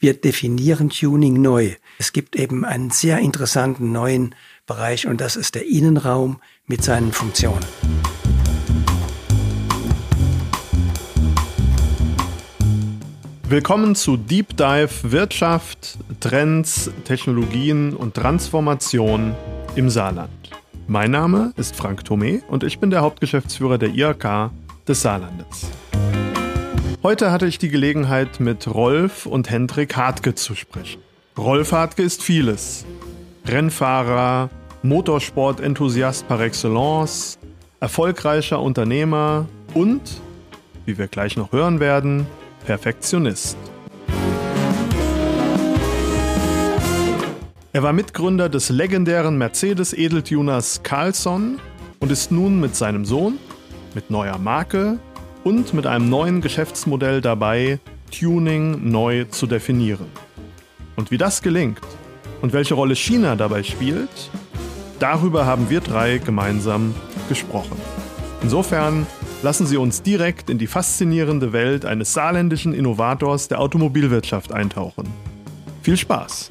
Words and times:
wir 0.00 0.14
definieren 0.14 0.88
Tuning 0.88 1.42
neu. 1.42 1.74
Es 1.98 2.12
gibt 2.12 2.34
eben 2.34 2.64
einen 2.64 2.90
sehr 2.90 3.18
interessanten 3.18 3.92
neuen 3.92 4.34
Bereich 4.66 5.06
und 5.06 5.20
das 5.20 5.36
ist 5.36 5.54
der 5.54 5.68
Innenraum 5.68 6.40
mit 6.66 6.82
seinen 6.82 7.12
Funktionen. 7.12 7.64
Willkommen 13.46 13.94
zu 13.94 14.16
Deep 14.16 14.56
Dive 14.56 15.12
Wirtschaft, 15.12 15.98
Trends, 16.20 16.90
Technologien 17.04 17.94
und 17.94 18.14
Transformation 18.14 19.34
im 19.74 19.90
Saarland. 19.90 20.30
Mein 20.86 21.10
Name 21.10 21.52
ist 21.56 21.76
Frank 21.76 22.04
Thome 22.04 22.42
und 22.48 22.64
ich 22.64 22.78
bin 22.78 22.90
der 22.90 23.02
Hauptgeschäftsführer 23.02 23.76
der 23.76 23.90
IHK 23.90 24.50
des 24.88 25.02
Saarlandes. 25.02 25.70
Heute 27.02 27.30
hatte 27.30 27.46
ich 27.46 27.56
die 27.56 27.70
Gelegenheit, 27.70 28.40
mit 28.40 28.68
Rolf 28.68 29.24
und 29.24 29.48
Hendrik 29.48 29.96
Hartke 29.96 30.34
zu 30.34 30.54
sprechen. 30.54 31.00
Rolf 31.38 31.72
Hartke 31.72 32.02
ist 32.02 32.22
vieles. 32.22 32.84
Rennfahrer, 33.46 34.50
Motorsport-Enthusiast 34.82 36.28
par 36.28 36.40
excellence, 36.42 37.38
erfolgreicher 37.80 38.60
Unternehmer 38.60 39.46
und, 39.72 40.02
wie 40.84 40.98
wir 40.98 41.06
gleich 41.06 41.38
noch 41.38 41.52
hören 41.52 41.80
werden, 41.80 42.26
Perfektionist. 42.66 43.56
Er 47.72 47.82
war 47.82 47.94
Mitgründer 47.94 48.50
des 48.50 48.68
legendären 48.68 49.38
Mercedes-Edeltuners 49.38 50.82
Carlsson 50.82 51.60
und 51.98 52.12
ist 52.12 52.30
nun 52.30 52.60
mit 52.60 52.76
seinem 52.76 53.06
Sohn, 53.06 53.38
mit 53.94 54.10
neuer 54.10 54.36
Marke 54.36 54.98
und 55.44 55.74
mit 55.74 55.86
einem 55.86 56.08
neuen 56.08 56.40
Geschäftsmodell 56.40 57.20
dabei, 57.20 57.78
Tuning 58.10 58.90
neu 58.90 59.24
zu 59.24 59.46
definieren. 59.46 60.06
Und 60.96 61.10
wie 61.10 61.18
das 61.18 61.42
gelingt 61.42 61.80
und 62.42 62.52
welche 62.52 62.74
Rolle 62.74 62.96
China 62.96 63.36
dabei 63.36 63.62
spielt, 63.62 64.30
darüber 64.98 65.46
haben 65.46 65.70
wir 65.70 65.80
drei 65.80 66.18
gemeinsam 66.18 66.94
gesprochen. 67.28 67.76
Insofern 68.42 69.06
lassen 69.42 69.66
Sie 69.66 69.76
uns 69.76 70.02
direkt 70.02 70.50
in 70.50 70.58
die 70.58 70.66
faszinierende 70.66 71.52
Welt 71.52 71.84
eines 71.84 72.12
saarländischen 72.12 72.72
Innovators 72.72 73.48
der 73.48 73.60
Automobilwirtschaft 73.60 74.52
eintauchen. 74.52 75.08
Viel 75.82 75.96
Spaß! 75.96 76.50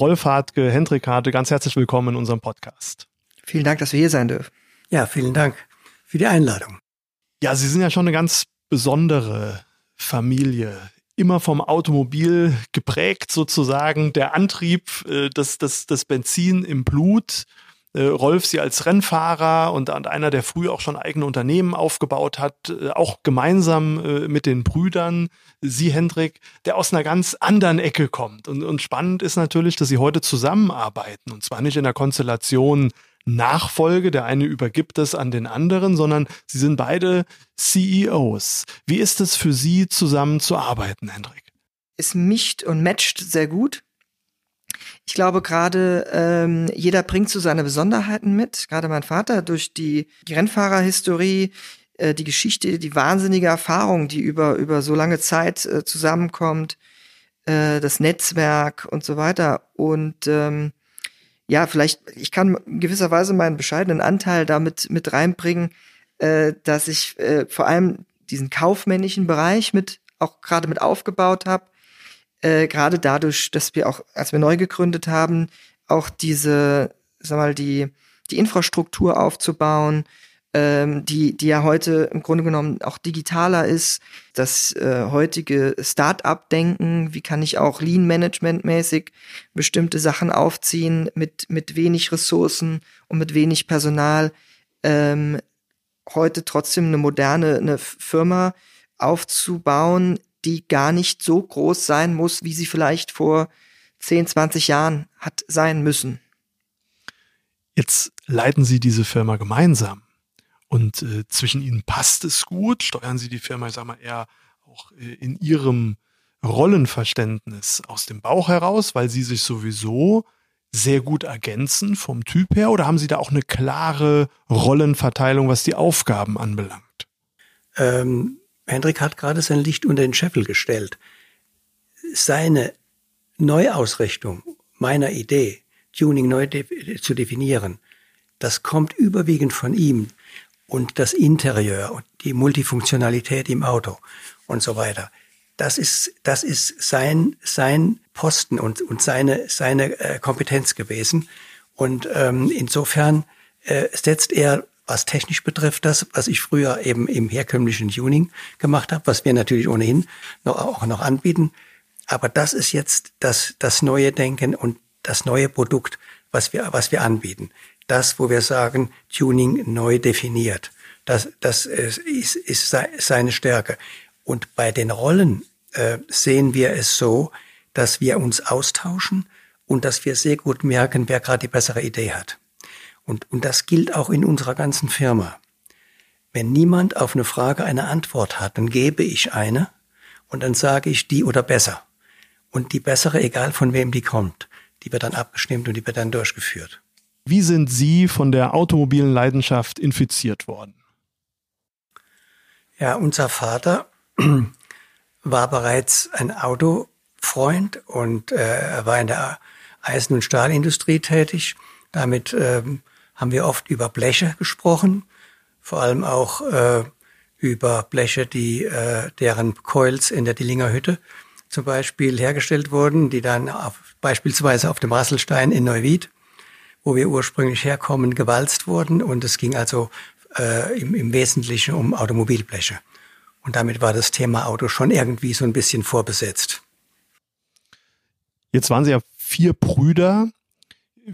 Rolf 0.00 0.24
Hartke, 0.24 0.70
Hendrik 0.70 1.06
Harte, 1.06 1.30
ganz 1.30 1.50
herzlich 1.50 1.76
willkommen 1.76 2.08
in 2.08 2.16
unserem 2.16 2.40
Podcast. 2.40 3.06
Vielen 3.44 3.64
Dank, 3.64 3.80
dass 3.80 3.92
wir 3.92 4.00
hier 4.00 4.08
sein 4.08 4.28
dürfen. 4.28 4.50
Ja, 4.88 5.04
vielen 5.04 5.34
Dank 5.34 5.54
für 6.06 6.16
die 6.16 6.26
Einladung. 6.26 6.78
Ja, 7.42 7.54
Sie 7.54 7.68
sind 7.68 7.82
ja 7.82 7.90
schon 7.90 8.04
eine 8.04 8.12
ganz 8.12 8.44
besondere 8.70 9.62
Familie. 9.96 10.74
Immer 11.16 11.38
vom 11.38 11.60
Automobil 11.60 12.56
geprägt 12.72 13.30
sozusagen, 13.30 14.14
der 14.14 14.34
Antrieb, 14.34 14.88
äh, 15.06 15.28
das, 15.34 15.58
das, 15.58 15.84
das 15.84 16.06
Benzin 16.06 16.64
im 16.64 16.82
Blut 16.82 17.44
äh, 17.92 18.02
Rolf 18.02 18.46
sie 18.46 18.60
als 18.60 18.86
Rennfahrer 18.86 19.72
und, 19.72 19.90
und 19.90 20.06
einer, 20.06 20.30
der 20.30 20.42
früh 20.42 20.68
auch 20.68 20.80
schon 20.80 20.96
eigene 20.96 21.26
Unternehmen 21.26 21.74
aufgebaut 21.74 22.38
hat, 22.38 22.54
äh, 22.68 22.90
auch 22.90 23.22
gemeinsam 23.22 24.04
äh, 24.04 24.28
mit 24.28 24.46
den 24.46 24.62
Brüdern, 24.64 25.28
sie 25.60 25.92
Hendrik, 25.92 26.40
der 26.64 26.76
aus 26.76 26.92
einer 26.92 27.02
ganz 27.02 27.34
anderen 27.40 27.78
Ecke 27.78 28.08
kommt. 28.08 28.48
Und, 28.48 28.62
und 28.62 28.80
spannend 28.80 29.22
ist 29.22 29.36
natürlich, 29.36 29.76
dass 29.76 29.88
sie 29.88 29.98
heute 29.98 30.20
zusammenarbeiten 30.20 31.32
und 31.32 31.42
zwar 31.42 31.62
nicht 31.62 31.76
in 31.76 31.84
der 31.84 31.92
Konstellation 31.92 32.90
Nachfolge, 33.26 34.10
der 34.10 34.24
eine 34.24 34.44
übergibt 34.44 34.98
es 34.98 35.14
an 35.14 35.30
den 35.30 35.46
anderen, 35.46 35.96
sondern 35.96 36.26
sie 36.46 36.58
sind 36.58 36.76
beide 36.76 37.24
CEOs. 37.56 38.64
Wie 38.86 38.96
ist 38.96 39.20
es 39.20 39.36
für 39.36 39.52
Sie 39.52 39.88
zusammen 39.88 40.40
zu 40.40 40.56
arbeiten, 40.56 41.08
Hendrik? 41.08 41.42
Es 41.96 42.14
mischt 42.14 42.62
und 42.62 42.82
matcht 42.82 43.18
sehr 43.18 43.46
gut. 43.46 43.82
Ich 45.06 45.14
glaube 45.14 45.42
gerade, 45.42 46.06
ähm, 46.12 46.66
jeder 46.74 47.02
bringt 47.02 47.30
so 47.30 47.40
seine 47.40 47.64
Besonderheiten 47.64 48.36
mit. 48.36 48.66
Gerade 48.68 48.88
mein 48.88 49.02
Vater 49.02 49.42
durch 49.42 49.74
die, 49.74 50.08
Rennfahrerhistorie, 50.34 51.52
äh, 51.98 52.14
die 52.14 52.24
Geschichte, 52.24 52.78
die 52.78 52.94
wahnsinnige 52.94 53.46
Erfahrung, 53.46 54.08
die 54.08 54.20
über, 54.20 54.54
über 54.54 54.82
so 54.82 54.94
lange 54.94 55.18
Zeit 55.18 55.66
äh, 55.66 55.84
zusammenkommt, 55.84 56.78
äh, 57.46 57.80
das 57.80 58.00
Netzwerk 58.00 58.86
und 58.90 59.04
so 59.04 59.16
weiter. 59.16 59.68
Und 59.74 60.26
ähm, 60.26 60.72
ja, 61.48 61.66
vielleicht, 61.66 62.00
ich 62.14 62.30
kann 62.30 62.56
in 62.66 62.80
gewisser 62.80 63.10
Weise 63.10 63.32
meinen 63.32 63.56
bescheidenen 63.56 64.00
Anteil 64.00 64.46
damit 64.46 64.88
mit 64.90 65.12
reinbringen, 65.12 65.70
äh, 66.18 66.52
dass 66.62 66.86
ich 66.86 67.18
äh, 67.18 67.46
vor 67.48 67.66
allem 67.66 68.06
diesen 68.30 68.50
kaufmännischen 68.50 69.26
Bereich 69.26 69.74
mit 69.74 69.98
auch 70.20 70.40
gerade 70.40 70.68
mit 70.68 70.80
aufgebaut 70.80 71.46
habe 71.46 71.69
äh, 72.42 72.68
gerade 72.68 72.98
dadurch, 72.98 73.50
dass 73.50 73.74
wir 73.74 73.88
auch, 73.88 74.00
als 74.14 74.32
wir 74.32 74.38
neu 74.38 74.56
gegründet 74.56 75.08
haben, 75.08 75.48
auch 75.86 76.08
diese, 76.08 76.94
sag 77.18 77.36
mal, 77.36 77.54
die, 77.54 77.88
die 78.30 78.38
Infrastruktur 78.38 79.20
aufzubauen, 79.20 80.04
ähm, 80.52 81.04
die, 81.04 81.36
die 81.36 81.46
ja 81.46 81.62
heute 81.62 82.10
im 82.12 82.22
Grunde 82.22 82.42
genommen 82.42 82.82
auch 82.82 82.98
digitaler 82.98 83.66
ist, 83.66 84.00
das 84.34 84.72
äh, 84.72 85.06
heutige 85.10 85.76
Start-up-Denken, 85.78 87.14
wie 87.14 87.20
kann 87.20 87.42
ich 87.42 87.58
auch 87.58 87.80
Lean-Management-mäßig 87.80 89.12
bestimmte 89.54 89.98
Sachen 89.98 90.30
aufziehen 90.30 91.10
mit, 91.14 91.46
mit 91.48 91.76
wenig 91.76 92.10
Ressourcen 92.10 92.80
und 93.08 93.18
mit 93.18 93.34
wenig 93.34 93.68
Personal, 93.68 94.32
ähm, 94.82 95.38
heute 96.14 96.44
trotzdem 96.44 96.86
eine 96.86 96.96
moderne 96.96 97.58
eine 97.58 97.78
Firma 97.78 98.54
aufzubauen, 98.98 100.18
die 100.44 100.66
gar 100.66 100.92
nicht 100.92 101.22
so 101.22 101.42
groß 101.42 101.86
sein 101.86 102.14
muss, 102.14 102.42
wie 102.42 102.52
sie 102.52 102.66
vielleicht 102.66 103.10
vor 103.10 103.48
10, 104.00 104.26
20 104.26 104.68
Jahren 104.68 105.06
hat 105.18 105.44
sein 105.46 105.82
müssen. 105.82 106.20
Jetzt 107.76 108.12
leiten 108.26 108.64
Sie 108.64 108.80
diese 108.80 109.04
Firma 109.04 109.36
gemeinsam 109.36 110.02
und 110.68 111.02
äh, 111.02 111.26
zwischen 111.28 111.62
Ihnen 111.62 111.82
passt 111.84 112.24
es 112.24 112.46
gut. 112.46 112.82
Steuern 112.82 113.18
Sie 113.18 113.28
die 113.28 113.38
Firma, 113.38 113.68
ich 113.68 113.74
sag 113.74 113.84
mal, 113.84 113.98
eher 114.00 114.26
auch 114.66 114.92
äh, 114.92 115.14
in 115.14 115.38
Ihrem 115.38 115.96
Rollenverständnis 116.44 117.82
aus 117.86 118.06
dem 118.06 118.22
Bauch 118.22 118.48
heraus, 118.48 118.94
weil 118.94 119.08
Sie 119.08 119.22
sich 119.22 119.42
sowieso 119.42 120.24
sehr 120.72 121.00
gut 121.00 121.24
ergänzen 121.24 121.96
vom 121.96 122.24
Typ 122.24 122.54
her 122.54 122.70
oder 122.70 122.86
haben 122.86 122.98
Sie 122.98 123.08
da 123.08 123.18
auch 123.18 123.30
eine 123.30 123.42
klare 123.42 124.28
Rollenverteilung, 124.48 125.48
was 125.48 125.64
die 125.64 125.74
Aufgaben 125.74 126.38
anbelangt? 126.38 127.08
Ähm, 127.76 128.39
Hendrik 128.70 129.00
hat 129.00 129.16
gerade 129.16 129.42
sein 129.42 129.60
Licht 129.60 129.86
unter 129.86 130.02
den 130.02 130.14
Scheffel 130.14 130.44
gestellt. 130.44 130.98
Seine 132.14 132.72
Neuausrichtung 133.38 134.42
meiner 134.78 135.10
Idee, 135.10 135.62
Tuning 135.92 136.28
neu 136.28 136.46
de 136.46 137.00
zu 137.00 137.14
definieren, 137.14 137.78
das 138.38 138.62
kommt 138.62 138.94
überwiegend 138.94 139.52
von 139.52 139.74
ihm 139.74 140.08
und 140.66 140.98
das 140.98 141.12
Interieur 141.12 141.92
und 141.92 142.04
die 142.22 142.32
Multifunktionalität 142.32 143.48
im 143.48 143.62
Auto 143.62 143.98
und 144.46 144.62
so 144.62 144.76
weiter. 144.76 145.10
Das 145.56 145.76
ist, 145.76 146.14
das 146.22 146.42
ist 146.42 146.82
sein, 146.82 147.36
sein 147.42 148.00
Posten 148.14 148.58
und, 148.58 148.80
und 148.80 149.02
seine, 149.02 149.48
seine 149.48 149.98
äh, 150.00 150.18
Kompetenz 150.18 150.74
gewesen. 150.74 151.28
Und 151.74 152.08
ähm, 152.14 152.50
insofern 152.50 153.24
äh, 153.64 153.88
setzt 153.92 154.32
er 154.32 154.66
was 154.90 155.06
technisch 155.06 155.44
betrifft, 155.44 155.84
das, 155.84 156.06
was 156.12 156.26
ich 156.26 156.40
früher 156.40 156.84
eben 156.84 157.06
im 157.06 157.28
herkömmlichen 157.28 157.88
Tuning 157.88 158.32
gemacht 158.58 158.90
habe, 158.90 159.06
was 159.06 159.24
wir 159.24 159.32
natürlich 159.32 159.68
ohnehin 159.68 160.06
noch, 160.44 160.56
auch 160.56 160.84
noch 160.84 161.00
anbieten. 161.00 161.52
Aber 162.06 162.28
das 162.28 162.52
ist 162.52 162.72
jetzt 162.72 163.12
das, 163.20 163.54
das 163.60 163.82
neue 163.82 164.10
Denken 164.10 164.56
und 164.56 164.78
das 165.04 165.24
neue 165.24 165.48
Produkt, 165.48 165.98
was 166.32 166.52
wir, 166.52 166.72
was 166.72 166.90
wir 166.90 167.02
anbieten. 167.02 167.50
Das, 167.86 168.18
wo 168.18 168.30
wir 168.30 168.42
sagen, 168.42 168.90
Tuning 169.08 169.72
neu 169.72 170.00
definiert. 170.00 170.72
Das, 171.04 171.28
das 171.38 171.66
ist, 171.66 171.98
ist 172.34 172.76
seine 172.98 173.30
Stärke. 173.30 173.78
Und 174.24 174.56
bei 174.56 174.72
den 174.72 174.90
Rollen 174.90 175.44
äh, 175.72 175.98
sehen 176.08 176.52
wir 176.52 176.70
es 176.72 176.98
so, 176.98 177.30
dass 177.74 178.00
wir 178.00 178.18
uns 178.18 178.40
austauschen 178.40 179.26
und 179.66 179.84
dass 179.84 180.04
wir 180.04 180.16
sehr 180.16 180.36
gut 180.36 180.64
merken, 180.64 181.08
wer 181.08 181.20
gerade 181.20 181.46
die 181.46 181.48
bessere 181.48 181.80
Idee 181.80 182.10
hat. 182.12 182.39
Und, 183.04 183.30
und 183.30 183.44
das 183.44 183.66
gilt 183.66 183.94
auch 183.94 184.10
in 184.10 184.24
unserer 184.24 184.54
ganzen 184.54 184.88
Firma. 184.88 185.38
Wenn 186.32 186.52
niemand 186.52 186.96
auf 186.96 187.14
eine 187.14 187.24
Frage 187.24 187.64
eine 187.64 187.88
Antwort 187.88 188.38
hat, 188.38 188.56
dann 188.56 188.70
gebe 188.70 189.02
ich 189.02 189.32
eine 189.32 189.68
und 190.28 190.42
dann 190.42 190.54
sage 190.54 190.90
ich 190.90 191.08
die 191.08 191.24
oder 191.24 191.42
besser. 191.42 191.82
Und 192.50 192.72
die 192.72 192.80
bessere, 192.80 193.20
egal 193.20 193.52
von 193.52 193.72
wem 193.72 193.90
die 193.90 194.02
kommt, 194.02 194.48
die 194.82 194.92
wird 194.92 195.02
dann 195.02 195.14
abgestimmt 195.14 195.68
und 195.68 195.74
die 195.74 195.86
wird 195.86 195.96
dann 195.96 196.10
durchgeführt. 196.10 196.80
Wie 197.24 197.42
sind 197.42 197.70
Sie 197.70 198.08
von 198.08 198.32
der 198.32 198.54
automobilen 198.54 199.12
Leidenschaft 199.12 199.78
infiziert 199.78 200.48
worden? 200.48 200.74
Ja, 202.78 202.94
unser 202.94 203.28
Vater 203.28 203.86
war 205.22 205.50
bereits 205.50 206.10
ein 206.12 206.30
Autofreund 206.30 207.82
und 207.86 208.32
äh, 208.32 208.36
er 208.36 208.86
war 208.86 209.00
in 209.00 209.06
der 209.08 209.38
Eisen- 209.82 210.14
und 210.14 210.22
Stahlindustrie 210.22 211.00
tätig. 211.00 211.56
Damit 211.92 212.32
ähm, 212.32 212.82
haben 213.20 213.32
wir 213.32 213.44
oft 213.44 213.68
über 213.68 213.90
Bleche 213.90 214.34
gesprochen, 214.38 215.04
vor 215.60 215.82
allem 215.82 216.04
auch 216.04 216.40
äh, 216.40 216.84
über 217.36 217.82
Bleche, 217.82 218.24
die 218.26 218.64
äh, 218.64 219.10
deren 219.20 219.54
Coils 219.62 220.10
in 220.10 220.24
der 220.24 220.34
Dillinger 220.34 220.72
Hütte 220.72 220.98
zum 221.50 221.64
Beispiel 221.64 222.18
hergestellt 222.18 222.70
wurden, 222.70 223.10
die 223.10 223.20
dann 223.20 223.50
auf, 223.50 223.74
beispielsweise 224.00 224.70
auf 224.70 224.80
dem 224.80 224.92
Rasselstein 224.92 225.52
in 225.52 225.64
Neuwied, 225.64 226.08
wo 226.82 226.96
wir 226.96 227.08
ursprünglich 227.08 227.64
herkommen, 227.64 228.14
gewalzt 228.14 228.66
wurden. 228.66 229.02
Und 229.02 229.22
es 229.24 229.36
ging 229.36 229.54
also 229.54 229.90
äh, 230.38 230.80
im, 230.80 230.94
im 230.94 231.12
Wesentlichen 231.12 231.74
um 231.74 231.92
Automobilbleche. 231.92 232.78
Und 233.42 233.56
damit 233.56 233.80
war 233.80 233.92
das 233.92 234.12
Thema 234.12 234.46
Auto 234.46 234.68
schon 234.68 234.90
irgendwie 234.90 235.34
so 235.34 235.44
ein 235.44 235.52
bisschen 235.52 235.82
vorbesetzt. 235.82 236.62
Jetzt 238.52 238.70
waren 238.70 238.84
Sie 238.84 238.92
ja 238.92 239.00
vier 239.16 239.52
Brüder. 239.52 240.28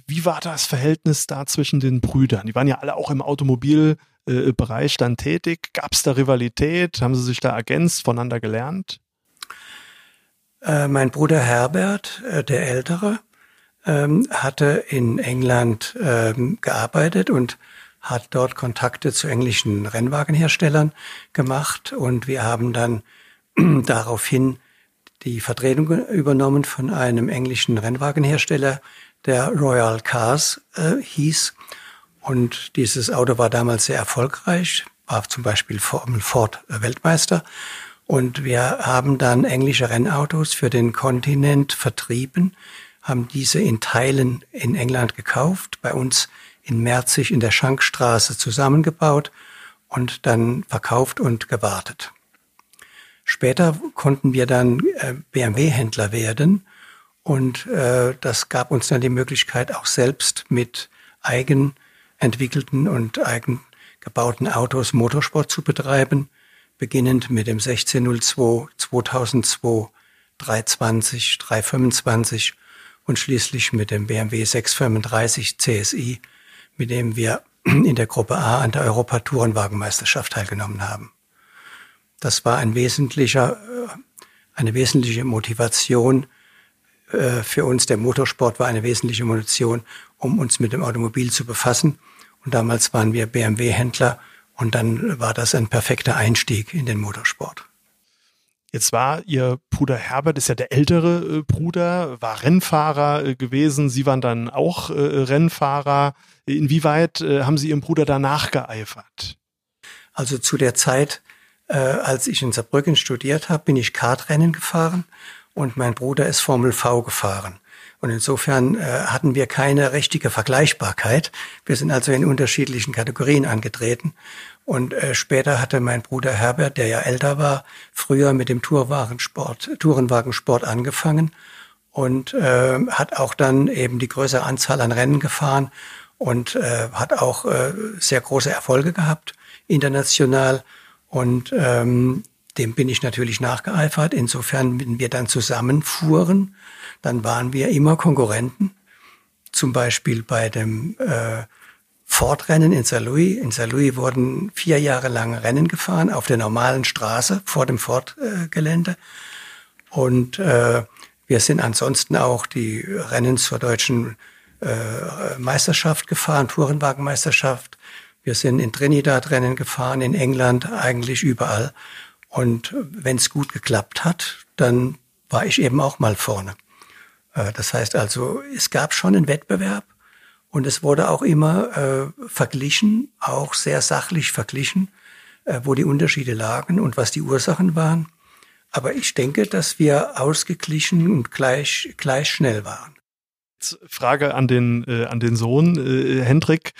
Wie 0.06 0.24
war 0.24 0.40
das 0.40 0.66
Verhältnis 0.66 1.26
da 1.26 1.46
zwischen 1.46 1.80
den 1.80 2.00
Brüdern? 2.00 2.46
Die 2.46 2.54
waren 2.54 2.68
ja 2.68 2.78
alle 2.78 2.96
auch 2.96 3.10
im 3.10 3.22
Automobilbereich 3.22 4.96
dann 4.96 5.16
tätig. 5.16 5.72
Gab 5.72 5.92
es 5.92 6.02
da 6.02 6.12
Rivalität? 6.12 7.00
Haben 7.00 7.14
Sie 7.14 7.22
sich 7.22 7.40
da 7.40 7.50
ergänzt, 7.50 8.04
voneinander 8.04 8.40
gelernt? 8.40 9.00
Äh, 10.62 10.88
mein 10.88 11.10
Bruder 11.10 11.40
Herbert, 11.40 12.22
äh, 12.28 12.42
der 12.42 12.68
Ältere, 12.68 13.20
ähm, 13.84 14.26
hatte 14.30 14.84
in 14.88 15.18
England 15.18 15.96
ähm, 16.00 16.58
gearbeitet 16.60 17.30
und 17.30 17.58
hat 18.00 18.28
dort 18.30 18.54
Kontakte 18.54 19.12
zu 19.12 19.28
englischen 19.28 19.86
Rennwagenherstellern 19.86 20.92
gemacht 21.32 21.92
und 21.92 22.26
wir 22.26 22.42
haben 22.42 22.72
dann 22.72 23.02
daraufhin 23.84 24.58
die 25.22 25.40
Vertretung 25.40 26.06
übernommen 26.06 26.64
von 26.64 26.92
einem 26.92 27.28
englischen 27.28 27.78
Rennwagenhersteller, 27.78 28.80
der 29.26 29.48
Royal 29.48 30.00
Cars 30.00 30.60
äh, 30.74 30.96
hieß. 31.02 31.54
Und 32.20 32.76
dieses 32.76 33.10
Auto 33.10 33.38
war 33.38 33.50
damals 33.50 33.86
sehr 33.86 33.98
erfolgreich, 33.98 34.84
war 35.06 35.28
zum 35.28 35.42
Beispiel 35.42 35.78
Formel 35.78 36.20
Ford 36.20 36.64
Weltmeister. 36.68 37.44
Und 38.06 38.44
wir 38.44 38.78
haben 38.80 39.18
dann 39.18 39.44
englische 39.44 39.90
Rennautos 39.90 40.54
für 40.54 40.70
den 40.70 40.92
Kontinent 40.92 41.72
vertrieben, 41.72 42.56
haben 43.02 43.28
diese 43.28 43.60
in 43.60 43.80
Teilen 43.80 44.44
in 44.52 44.74
England 44.74 45.16
gekauft, 45.16 45.78
bei 45.82 45.92
uns 45.92 46.28
in 46.62 46.80
Merzig 46.80 47.30
in 47.30 47.40
der 47.40 47.50
Schankstraße 47.52 48.36
zusammengebaut 48.36 49.30
und 49.88 50.26
dann 50.26 50.64
verkauft 50.68 51.20
und 51.20 51.48
gewartet. 51.48 52.12
Später 53.24 53.76
konnten 53.94 54.32
wir 54.32 54.46
dann 54.46 54.80
äh, 54.98 55.14
BMW-Händler 55.32 56.12
werden 56.12 56.64
und 57.26 57.66
äh, 57.66 58.14
das 58.20 58.50
gab 58.50 58.70
uns 58.70 58.86
dann 58.86 59.00
die 59.00 59.08
Möglichkeit, 59.08 59.74
auch 59.74 59.86
selbst 59.86 60.44
mit 60.48 60.88
eigen 61.22 61.74
entwickelten 62.18 62.86
und 62.86 63.18
eigen 63.18 63.64
gebauten 63.98 64.46
Autos 64.46 64.92
Motorsport 64.92 65.50
zu 65.50 65.62
betreiben, 65.62 66.28
beginnend 66.78 67.28
mit 67.28 67.48
dem 67.48 67.56
1602, 67.56 68.68
2002, 68.76 69.88
320, 70.38 71.38
325 71.38 72.54
und 73.06 73.18
schließlich 73.18 73.72
mit 73.72 73.90
dem 73.90 74.06
BMW 74.06 74.44
635 74.44 75.58
CSI, 75.58 76.20
mit 76.76 76.90
dem 76.90 77.16
wir 77.16 77.42
in 77.64 77.96
der 77.96 78.06
Gruppe 78.06 78.36
A 78.36 78.60
an 78.60 78.70
der 78.70 78.84
Europatourenwagenmeisterschaft 78.84 80.34
teilgenommen 80.34 80.88
haben. 80.88 81.10
Das 82.20 82.44
war 82.44 82.58
ein 82.58 82.76
wesentlicher, 82.76 83.56
äh, 83.56 83.88
eine 84.54 84.74
wesentliche 84.74 85.24
Motivation 85.24 86.26
äh, 87.12 87.44
für 87.44 87.64
uns. 87.64 87.86
Der 87.86 87.98
Motorsport 87.98 88.58
war 88.58 88.66
eine 88.66 88.82
wesentliche 88.82 89.24
Motivation, 89.24 89.82
um 90.18 90.40
uns 90.40 90.58
mit 90.58 90.72
dem 90.72 90.82
Automobil 90.82 91.30
zu 91.30 91.44
befassen. 91.44 91.98
Und 92.44 92.54
damals 92.54 92.92
waren 92.94 93.12
wir 93.12 93.26
BMW-Händler 93.26 94.18
und 94.56 94.74
dann 94.74 95.20
war 95.20 95.32
das 95.32 95.54
ein 95.54 95.68
perfekter 95.68 96.16
Einstieg 96.16 96.74
in 96.74 96.86
den 96.86 96.98
Motorsport. 96.98 97.64
Jetzt 98.72 98.92
war 98.92 99.22
Ihr 99.24 99.60
Bruder 99.70 99.96
Herbert, 99.96 100.36
ist 100.36 100.48
ja 100.48 100.56
der 100.56 100.72
ältere 100.72 101.38
äh, 101.38 101.42
Bruder, 101.42 102.20
war 102.20 102.42
Rennfahrer 102.42 103.24
äh, 103.24 103.34
gewesen. 103.36 103.88
Sie 103.88 104.04
waren 104.04 104.20
dann 104.20 104.50
auch 104.50 104.90
Rennfahrer. 104.90 106.14
Inwieweit 106.44 107.20
haben 107.20 107.58
Sie 107.58 107.70
Ihrem 107.70 107.80
Bruder 107.80 108.04
danach 108.04 108.50
geeifert? 108.50 109.36
Also 110.12 110.38
zu 110.38 110.56
der 110.56 110.74
Zeit, 110.74 111.22
als 111.66 112.28
ich 112.28 112.40
in 112.42 112.52
Saarbrücken 112.52 112.94
studiert 112.94 113.48
habe, 113.48 113.64
bin 113.64 113.74
ich 113.74 113.92
Kartrennen 113.92 114.52
gefahren 114.52 115.04
und 115.56 115.76
mein 115.76 115.94
Bruder 115.94 116.26
ist 116.26 116.40
Formel 116.40 116.72
V 116.72 117.02
gefahren. 117.02 117.58
Und 118.00 118.10
insofern 118.10 118.74
äh, 118.74 118.82
hatten 118.82 119.34
wir 119.34 119.46
keine 119.46 119.92
richtige 119.92 120.28
Vergleichbarkeit. 120.28 121.32
Wir 121.64 121.76
sind 121.76 121.90
also 121.90 122.12
in 122.12 122.26
unterschiedlichen 122.26 122.92
Kategorien 122.92 123.46
angetreten. 123.46 124.12
Und 124.66 124.92
äh, 124.92 125.14
später 125.14 125.60
hatte 125.60 125.80
mein 125.80 126.02
Bruder 126.02 126.30
Herbert, 126.30 126.76
der 126.76 126.88
ja 126.88 127.00
älter 127.00 127.38
war, 127.38 127.64
früher 127.92 128.34
mit 128.34 128.50
dem 128.50 128.60
Tourwagensport, 128.60 129.70
Tourenwagensport 129.78 130.62
angefangen 130.64 131.32
und 131.90 132.34
äh, 132.34 132.78
hat 132.90 133.16
auch 133.16 133.32
dann 133.32 133.68
eben 133.68 133.98
die 133.98 134.08
größere 134.08 134.42
Anzahl 134.42 134.82
an 134.82 134.92
Rennen 134.92 135.20
gefahren 135.20 135.70
und 136.18 136.54
äh, 136.54 136.90
hat 136.92 137.14
auch 137.14 137.46
äh, 137.46 137.72
sehr 137.98 138.20
große 138.20 138.50
Erfolge 138.50 138.92
gehabt 138.92 139.32
international. 139.68 140.62
Und 141.08 141.54
ähm, 141.56 142.22
dem 142.58 142.74
bin 142.74 142.88
ich 142.88 143.02
natürlich 143.02 143.40
nachgeeifert. 143.40 144.14
Insofern, 144.14 144.80
wenn 144.80 144.98
wir 144.98 145.08
dann 145.08 145.26
zusammenfuhren, 145.26 146.54
dann 147.02 147.24
waren 147.24 147.52
wir 147.52 147.68
immer 147.68 147.96
Konkurrenten. 147.96 148.72
Zum 149.52 149.72
Beispiel 149.72 150.22
bei 150.22 150.48
dem 150.48 150.96
äh, 150.98 151.44
Ford-Rennen 152.04 152.72
in 152.72 152.84
St. 152.84 153.00
Louis. 153.00 153.38
In 153.38 153.52
St. 153.52 153.66
Louis 153.66 153.96
wurden 153.96 154.50
vier 154.54 154.80
Jahre 154.80 155.08
lang 155.08 155.34
Rennen 155.34 155.68
gefahren 155.68 156.10
auf 156.10 156.26
der 156.26 156.36
normalen 156.36 156.84
Straße 156.84 157.42
vor 157.44 157.66
dem 157.66 157.78
Ford-Gelände. 157.78 158.96
Und 159.90 160.38
äh, 160.38 160.84
wir 161.26 161.40
sind 161.40 161.60
ansonsten 161.60 162.16
auch 162.16 162.46
die 162.46 162.80
Rennen 162.80 163.36
zur 163.36 163.58
deutschen 163.58 164.16
äh, 164.60 165.38
Meisterschaft 165.38 166.06
gefahren, 166.06 166.48
Tourenwagenmeisterschaft. 166.48 167.76
Wir 168.22 168.34
sind 168.34 168.58
in 168.58 168.72
Trinidad 168.72 169.30
Rennen 169.30 169.56
gefahren, 169.56 170.00
in 170.00 170.14
England, 170.14 170.70
eigentlich 170.70 171.22
überall. 171.22 171.72
Und 172.28 172.74
wenn 172.76 173.16
es 173.16 173.30
gut 173.30 173.52
geklappt 173.52 174.04
hat, 174.04 174.46
dann 174.56 174.98
war 175.28 175.46
ich 175.46 175.60
eben 175.60 175.80
auch 175.80 175.98
mal 175.98 176.14
vorne. 176.16 176.54
Äh, 177.34 177.52
das 177.52 177.72
heißt 177.74 177.94
also, 177.94 178.42
es 178.54 178.70
gab 178.70 178.94
schon 178.94 179.14
einen 179.14 179.28
Wettbewerb 179.28 179.84
und 180.50 180.66
es 180.66 180.82
wurde 180.82 181.10
auch 181.10 181.22
immer 181.22 181.76
äh, 181.76 182.28
verglichen, 182.28 183.12
auch 183.20 183.54
sehr 183.54 183.82
sachlich 183.82 184.32
verglichen, 184.32 184.88
äh, 185.44 185.60
wo 185.64 185.74
die 185.74 185.84
Unterschiede 185.84 186.34
lagen 186.34 186.80
und 186.80 186.96
was 186.96 187.10
die 187.10 187.22
Ursachen 187.22 187.76
waren. 187.76 188.08
Aber 188.70 188.94
ich 188.94 189.14
denke, 189.14 189.46
dass 189.46 189.78
wir 189.78 190.20
ausgeglichen 190.20 191.10
und 191.10 191.30
gleich, 191.30 191.94
gleich 191.96 192.30
schnell 192.30 192.64
waren. 192.64 192.94
Frage 193.88 194.34
an 194.34 194.48
den, 194.48 194.84
äh, 194.86 195.06
an 195.06 195.20
den 195.20 195.36
Sohn, 195.36 195.76
Hendrik. 196.22 196.74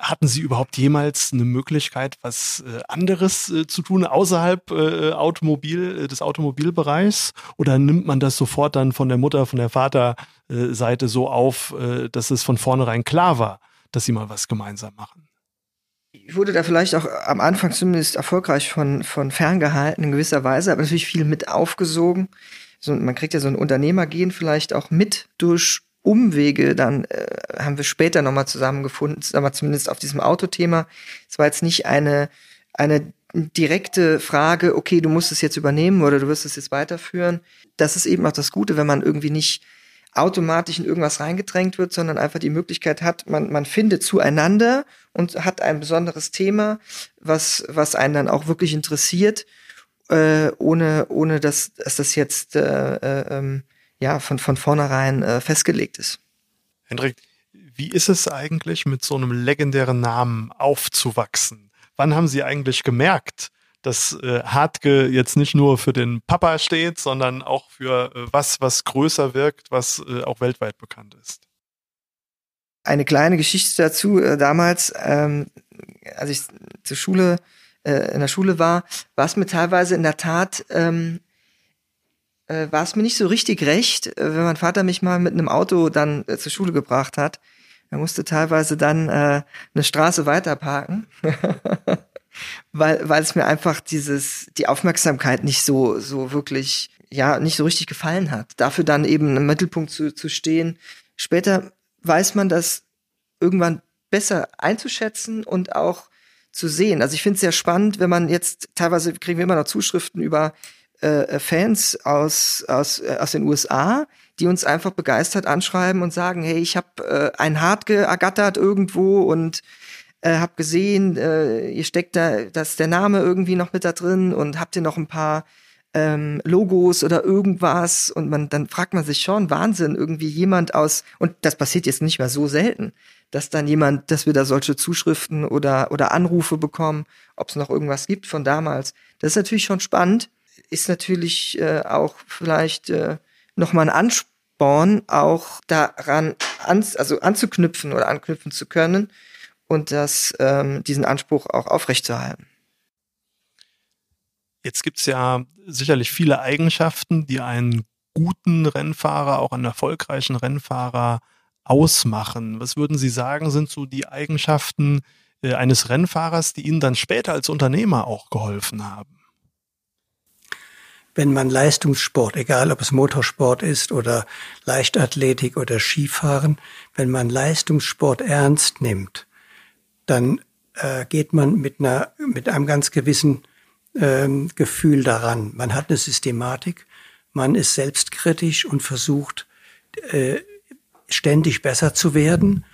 Hatten 0.00 0.26
Sie 0.26 0.40
überhaupt 0.40 0.78
jemals 0.78 1.30
eine 1.34 1.44
Möglichkeit, 1.44 2.16
was 2.22 2.64
äh, 2.66 2.80
anderes 2.88 3.50
äh, 3.50 3.66
zu 3.66 3.82
tun 3.82 4.06
außerhalb 4.06 4.70
äh, 4.70 5.12
Automobil, 5.12 6.08
des 6.08 6.22
Automobilbereichs? 6.22 7.32
Oder 7.58 7.78
nimmt 7.78 8.06
man 8.06 8.18
das 8.18 8.38
sofort 8.38 8.76
dann 8.76 8.92
von 8.92 9.10
der 9.10 9.18
Mutter, 9.18 9.44
von 9.44 9.58
der 9.58 9.68
Vaterseite 9.68 11.06
so 11.06 11.28
auf, 11.28 11.74
dass 12.12 12.30
es 12.30 12.42
von 12.42 12.56
vornherein 12.56 13.04
klar 13.04 13.38
war, 13.38 13.60
dass 13.92 14.06
sie 14.06 14.12
mal 14.12 14.30
was 14.30 14.48
gemeinsam 14.48 14.94
machen? 14.96 15.28
Ich 16.12 16.34
wurde 16.34 16.52
da 16.52 16.62
vielleicht 16.62 16.94
auch 16.94 17.06
am 17.26 17.40
Anfang 17.40 17.70
zumindest 17.70 18.16
erfolgreich 18.16 18.72
von, 18.72 19.04
von 19.04 19.30
ferngehalten 19.30 20.02
in 20.02 20.12
gewisser 20.12 20.42
Weise, 20.42 20.72
aber 20.72 20.82
natürlich 20.82 21.06
viel 21.06 21.24
mit 21.24 21.48
aufgesogen. 21.48 22.28
So, 22.80 22.94
man 22.94 23.14
kriegt 23.14 23.34
ja 23.34 23.40
so 23.40 23.48
ein 23.48 23.54
Unternehmergehen 23.54 24.30
vielleicht 24.30 24.72
auch 24.72 24.90
mit 24.90 25.28
durch 25.38 25.82
Umwege 26.02 26.74
dann 26.74 27.04
äh, 27.04 27.26
haben 27.58 27.76
wir 27.76 27.84
später 27.84 28.22
nochmal 28.22 28.46
zusammengefunden, 28.46 29.22
aber 29.34 29.52
zumindest 29.52 29.90
auf 29.90 29.98
diesem 29.98 30.20
Autothema. 30.20 30.86
Es 31.28 31.38
war 31.38 31.46
jetzt 31.46 31.62
nicht 31.62 31.86
eine, 31.86 32.30
eine 32.72 33.12
direkte 33.32 34.18
Frage, 34.18 34.76
okay, 34.76 35.00
du 35.00 35.08
musst 35.08 35.30
es 35.30 35.40
jetzt 35.40 35.56
übernehmen 35.56 36.02
oder 36.02 36.18
du 36.18 36.28
wirst 36.28 36.46
es 36.46 36.56
jetzt 36.56 36.70
weiterführen. 36.70 37.40
Das 37.76 37.96
ist 37.96 38.06
eben 38.06 38.26
auch 38.26 38.32
das 38.32 38.50
Gute, 38.50 38.76
wenn 38.76 38.86
man 38.86 39.02
irgendwie 39.02 39.30
nicht 39.30 39.62
automatisch 40.12 40.78
in 40.78 40.84
irgendwas 40.84 41.20
reingedrängt 41.20 41.78
wird, 41.78 41.92
sondern 41.92 42.18
einfach 42.18 42.40
die 42.40 42.50
Möglichkeit 42.50 43.02
hat, 43.02 43.28
man, 43.28 43.52
man 43.52 43.64
findet 43.64 44.02
zueinander 44.02 44.84
und 45.12 45.44
hat 45.44 45.60
ein 45.60 45.80
besonderes 45.80 46.32
Thema, 46.32 46.80
was, 47.20 47.64
was 47.68 47.94
einen 47.94 48.14
dann 48.14 48.28
auch 48.28 48.48
wirklich 48.48 48.74
interessiert, 48.74 49.46
äh, 50.08 50.50
ohne, 50.58 51.06
ohne 51.08 51.38
dass, 51.38 51.74
dass 51.74 51.96
das 51.96 52.16
jetzt 52.16 52.56
äh, 52.56 52.96
äh, 52.96 53.38
ähm, 53.38 53.62
ja 54.00 54.18
von, 54.18 54.38
von 54.38 54.56
vornherein 54.56 55.22
äh, 55.22 55.40
festgelegt 55.40 55.98
ist. 55.98 56.20
Hendrik, 56.84 57.16
wie 57.52 57.88
ist 57.88 58.08
es 58.08 58.28
eigentlich, 58.28 58.86
mit 58.86 59.04
so 59.04 59.16
einem 59.16 59.32
legendären 59.32 60.00
Namen 60.00 60.50
aufzuwachsen? 60.52 61.70
Wann 61.96 62.14
haben 62.14 62.28
Sie 62.28 62.42
eigentlich 62.42 62.82
gemerkt, 62.82 63.50
dass 63.82 64.12
äh, 64.22 64.42
Hartke 64.42 65.06
jetzt 65.06 65.36
nicht 65.36 65.54
nur 65.54 65.78
für 65.78 65.92
den 65.92 66.20
Papa 66.26 66.58
steht, 66.58 66.98
sondern 66.98 67.42
auch 67.42 67.70
für 67.70 68.14
äh, 68.14 68.26
was, 68.32 68.60
was 68.60 68.84
größer 68.84 69.34
wirkt, 69.34 69.70
was 69.70 70.02
äh, 70.06 70.22
auch 70.22 70.40
weltweit 70.40 70.78
bekannt 70.78 71.16
ist. 71.20 71.42
Eine 72.84 73.04
kleine 73.04 73.36
Geschichte 73.36 73.82
dazu. 73.82 74.18
Äh, 74.18 74.36
damals, 74.36 74.92
ähm, 74.96 75.46
als 76.16 76.30
ich 76.30 76.42
zur 76.82 76.96
Schule, 76.96 77.36
äh, 77.82 78.12
in 78.12 78.20
der 78.20 78.28
Schule 78.28 78.58
war, 78.58 78.84
war 79.14 79.24
es 79.24 79.36
mir 79.36 79.46
teilweise 79.46 79.94
in 79.94 80.02
der 80.02 80.16
Tat, 80.16 80.64
ähm, 80.70 81.20
äh, 82.50 82.72
war 82.72 82.82
es 82.82 82.96
mir 82.96 83.02
nicht 83.02 83.16
so 83.16 83.28
richtig 83.28 83.62
recht, 83.62 84.08
äh, 84.18 84.34
wenn 84.34 84.42
mein 84.42 84.56
Vater 84.56 84.82
mich 84.82 85.02
mal 85.02 85.18
mit 85.18 85.32
einem 85.32 85.48
Auto 85.48 85.88
dann 85.88 86.24
äh, 86.26 86.36
zur 86.36 86.50
Schule 86.50 86.72
gebracht 86.72 87.16
hat. 87.16 87.40
Er 87.90 87.98
musste 87.98 88.24
teilweise 88.24 88.76
dann 88.76 89.08
äh, 89.08 89.42
eine 89.74 89.84
Straße 89.84 90.26
weiter 90.26 90.56
parken. 90.56 91.06
weil, 92.72 93.08
weil 93.08 93.22
es 93.22 93.34
mir 93.34 93.46
einfach 93.46 93.80
dieses, 93.80 94.50
die 94.58 94.68
Aufmerksamkeit 94.68 95.44
nicht 95.44 95.62
so, 95.62 95.98
so 95.98 96.32
wirklich, 96.32 96.90
ja, 97.10 97.38
nicht 97.40 97.56
so 97.56 97.64
richtig 97.64 97.86
gefallen 97.86 98.30
hat. 98.30 98.52
Dafür 98.56 98.84
dann 98.84 99.04
eben 99.04 99.36
im 99.36 99.46
Mittelpunkt 99.46 99.90
zu, 99.90 100.12
zu 100.14 100.28
stehen. 100.28 100.78
Später 101.16 101.72
weiß 102.02 102.34
man 102.34 102.48
das 102.48 102.82
irgendwann 103.40 103.82
besser 104.10 104.48
einzuschätzen 104.58 105.44
und 105.44 105.74
auch 105.76 106.10
zu 106.52 106.68
sehen. 106.68 107.00
Also 107.00 107.14
ich 107.14 107.22
finde 107.22 107.34
es 107.34 107.40
sehr 107.40 107.52
spannend, 107.52 108.00
wenn 108.00 108.10
man 108.10 108.28
jetzt, 108.28 108.70
teilweise 108.74 109.12
kriegen 109.12 109.38
wir 109.38 109.44
immer 109.44 109.54
noch 109.54 109.64
Zuschriften 109.64 110.20
über 110.20 110.52
äh, 111.00 111.38
Fans 111.38 111.98
aus, 112.04 112.64
aus, 112.68 112.98
äh, 113.00 113.16
aus 113.20 113.32
den 113.32 113.44
USA, 113.44 114.06
die 114.38 114.46
uns 114.46 114.64
einfach 114.64 114.92
begeistert 114.92 115.46
anschreiben 115.46 116.02
und 116.02 116.12
sagen, 116.12 116.42
hey, 116.42 116.58
ich 116.58 116.76
habe 116.76 117.32
äh, 117.36 117.38
ein 117.38 117.60
Hart 117.60 117.88
ergattert 117.88 118.56
irgendwo 118.56 119.22
und 119.22 119.62
äh, 120.22 120.36
hab 120.38 120.56
gesehen, 120.56 121.16
äh, 121.16 121.70
ihr 121.70 121.84
steckt 121.84 122.16
da, 122.16 122.44
dass 122.44 122.76
der 122.76 122.86
Name 122.86 123.20
irgendwie 123.20 123.56
noch 123.56 123.72
mit 123.72 123.84
da 123.84 123.92
drin 123.92 124.34
und 124.34 124.60
habt 124.60 124.76
ihr 124.76 124.82
noch 124.82 124.96
ein 124.96 125.06
paar 125.06 125.44
ähm, 125.92 126.40
Logos 126.44 127.02
oder 127.02 127.24
irgendwas 127.24 128.10
und 128.10 128.30
man 128.30 128.48
dann 128.48 128.68
fragt 128.68 128.94
man 128.94 129.04
sich 129.04 129.20
schon 129.20 129.50
Wahnsinn 129.50 129.96
irgendwie 129.96 130.28
jemand 130.28 130.74
aus 130.74 131.04
und 131.18 131.34
das 131.40 131.56
passiert 131.56 131.86
jetzt 131.86 132.02
nicht 132.02 132.18
mehr 132.18 132.28
so 132.28 132.46
selten, 132.46 132.92
dass 133.32 133.50
dann 133.50 133.66
jemand, 133.66 134.10
dass 134.10 134.26
wir 134.26 134.32
da 134.32 134.44
solche 134.44 134.76
Zuschriften 134.76 135.44
oder 135.44 135.90
oder 135.90 136.12
Anrufe 136.12 136.58
bekommen, 136.58 137.06
ob 137.34 137.48
es 137.48 137.56
noch 137.56 137.70
irgendwas 137.70 138.06
gibt 138.06 138.26
von 138.26 138.44
damals. 138.44 138.94
Das 139.18 139.32
ist 139.32 139.36
natürlich 139.36 139.64
schon 139.64 139.80
spannend, 139.80 140.30
ist 140.70 140.88
natürlich 140.88 141.58
äh, 141.58 141.80
auch 141.80 142.14
vielleicht 142.26 142.90
äh, 142.90 143.18
noch 143.56 143.72
mal 143.72 143.82
ein 143.82 143.90
Ansporn, 143.90 145.02
auch 145.08 145.60
daran 145.66 146.36
an, 146.64 146.84
also 146.96 147.20
anzuknüpfen 147.20 147.92
oder 147.92 148.08
anknüpfen 148.08 148.52
zu 148.52 148.66
können 148.66 149.12
und 149.66 149.90
das, 149.90 150.34
ähm, 150.38 150.82
diesen 150.84 151.04
Anspruch 151.04 151.46
auch 151.46 151.66
aufrechtzuerhalten. 151.66 152.46
Jetzt 154.64 154.82
gibt 154.82 154.98
es 154.98 155.06
ja 155.06 155.44
sicherlich 155.66 156.10
viele 156.10 156.40
Eigenschaften, 156.40 157.26
die 157.26 157.40
einen 157.40 157.84
guten 158.14 158.66
Rennfahrer, 158.66 159.38
auch 159.38 159.52
einen 159.52 159.64
erfolgreichen 159.64 160.36
Rennfahrer 160.36 161.20
ausmachen. 161.64 162.60
Was 162.60 162.76
würden 162.76 162.98
Sie 162.98 163.08
sagen, 163.08 163.50
sind 163.50 163.70
so 163.70 163.86
die 163.86 164.08
Eigenschaften 164.08 165.02
äh, 165.42 165.54
eines 165.54 165.88
Rennfahrers, 165.88 166.52
die 166.52 166.66
Ihnen 166.66 166.80
dann 166.80 166.94
später 166.94 167.32
als 167.32 167.48
Unternehmer 167.48 168.06
auch 168.06 168.28
geholfen 168.30 168.84
haben? 168.84 169.19
Wenn 171.14 171.32
man 171.32 171.50
Leistungssport, 171.50 172.36
egal 172.36 172.70
ob 172.70 172.80
es 172.80 172.92
Motorsport 172.92 173.62
ist 173.62 173.92
oder 173.92 174.26
Leichtathletik 174.64 175.56
oder 175.56 175.80
Skifahren, 175.80 176.58
wenn 176.94 177.10
man 177.10 177.28
Leistungssport 177.28 178.20
ernst 178.20 178.80
nimmt, 178.80 179.26
dann 180.06 180.40
äh, 180.74 181.04
geht 181.06 181.32
man 181.32 181.56
mit, 181.56 181.80
einer, 181.80 182.12
mit 182.18 182.48
einem 182.48 182.66
ganz 182.66 182.90
gewissen 182.90 183.42
ähm, 183.94 184.50
Gefühl 184.54 185.02
daran. 185.02 185.52
Man 185.54 185.74
hat 185.74 185.88
eine 185.88 185.96
Systematik, 185.96 186.86
man 187.32 187.54
ist 187.54 187.74
selbstkritisch 187.74 188.64
und 188.64 188.82
versucht 188.82 189.46
äh, 190.10 190.40
ständig 191.08 191.62
besser 191.62 191.94
zu 191.94 192.14
werden 192.14 192.64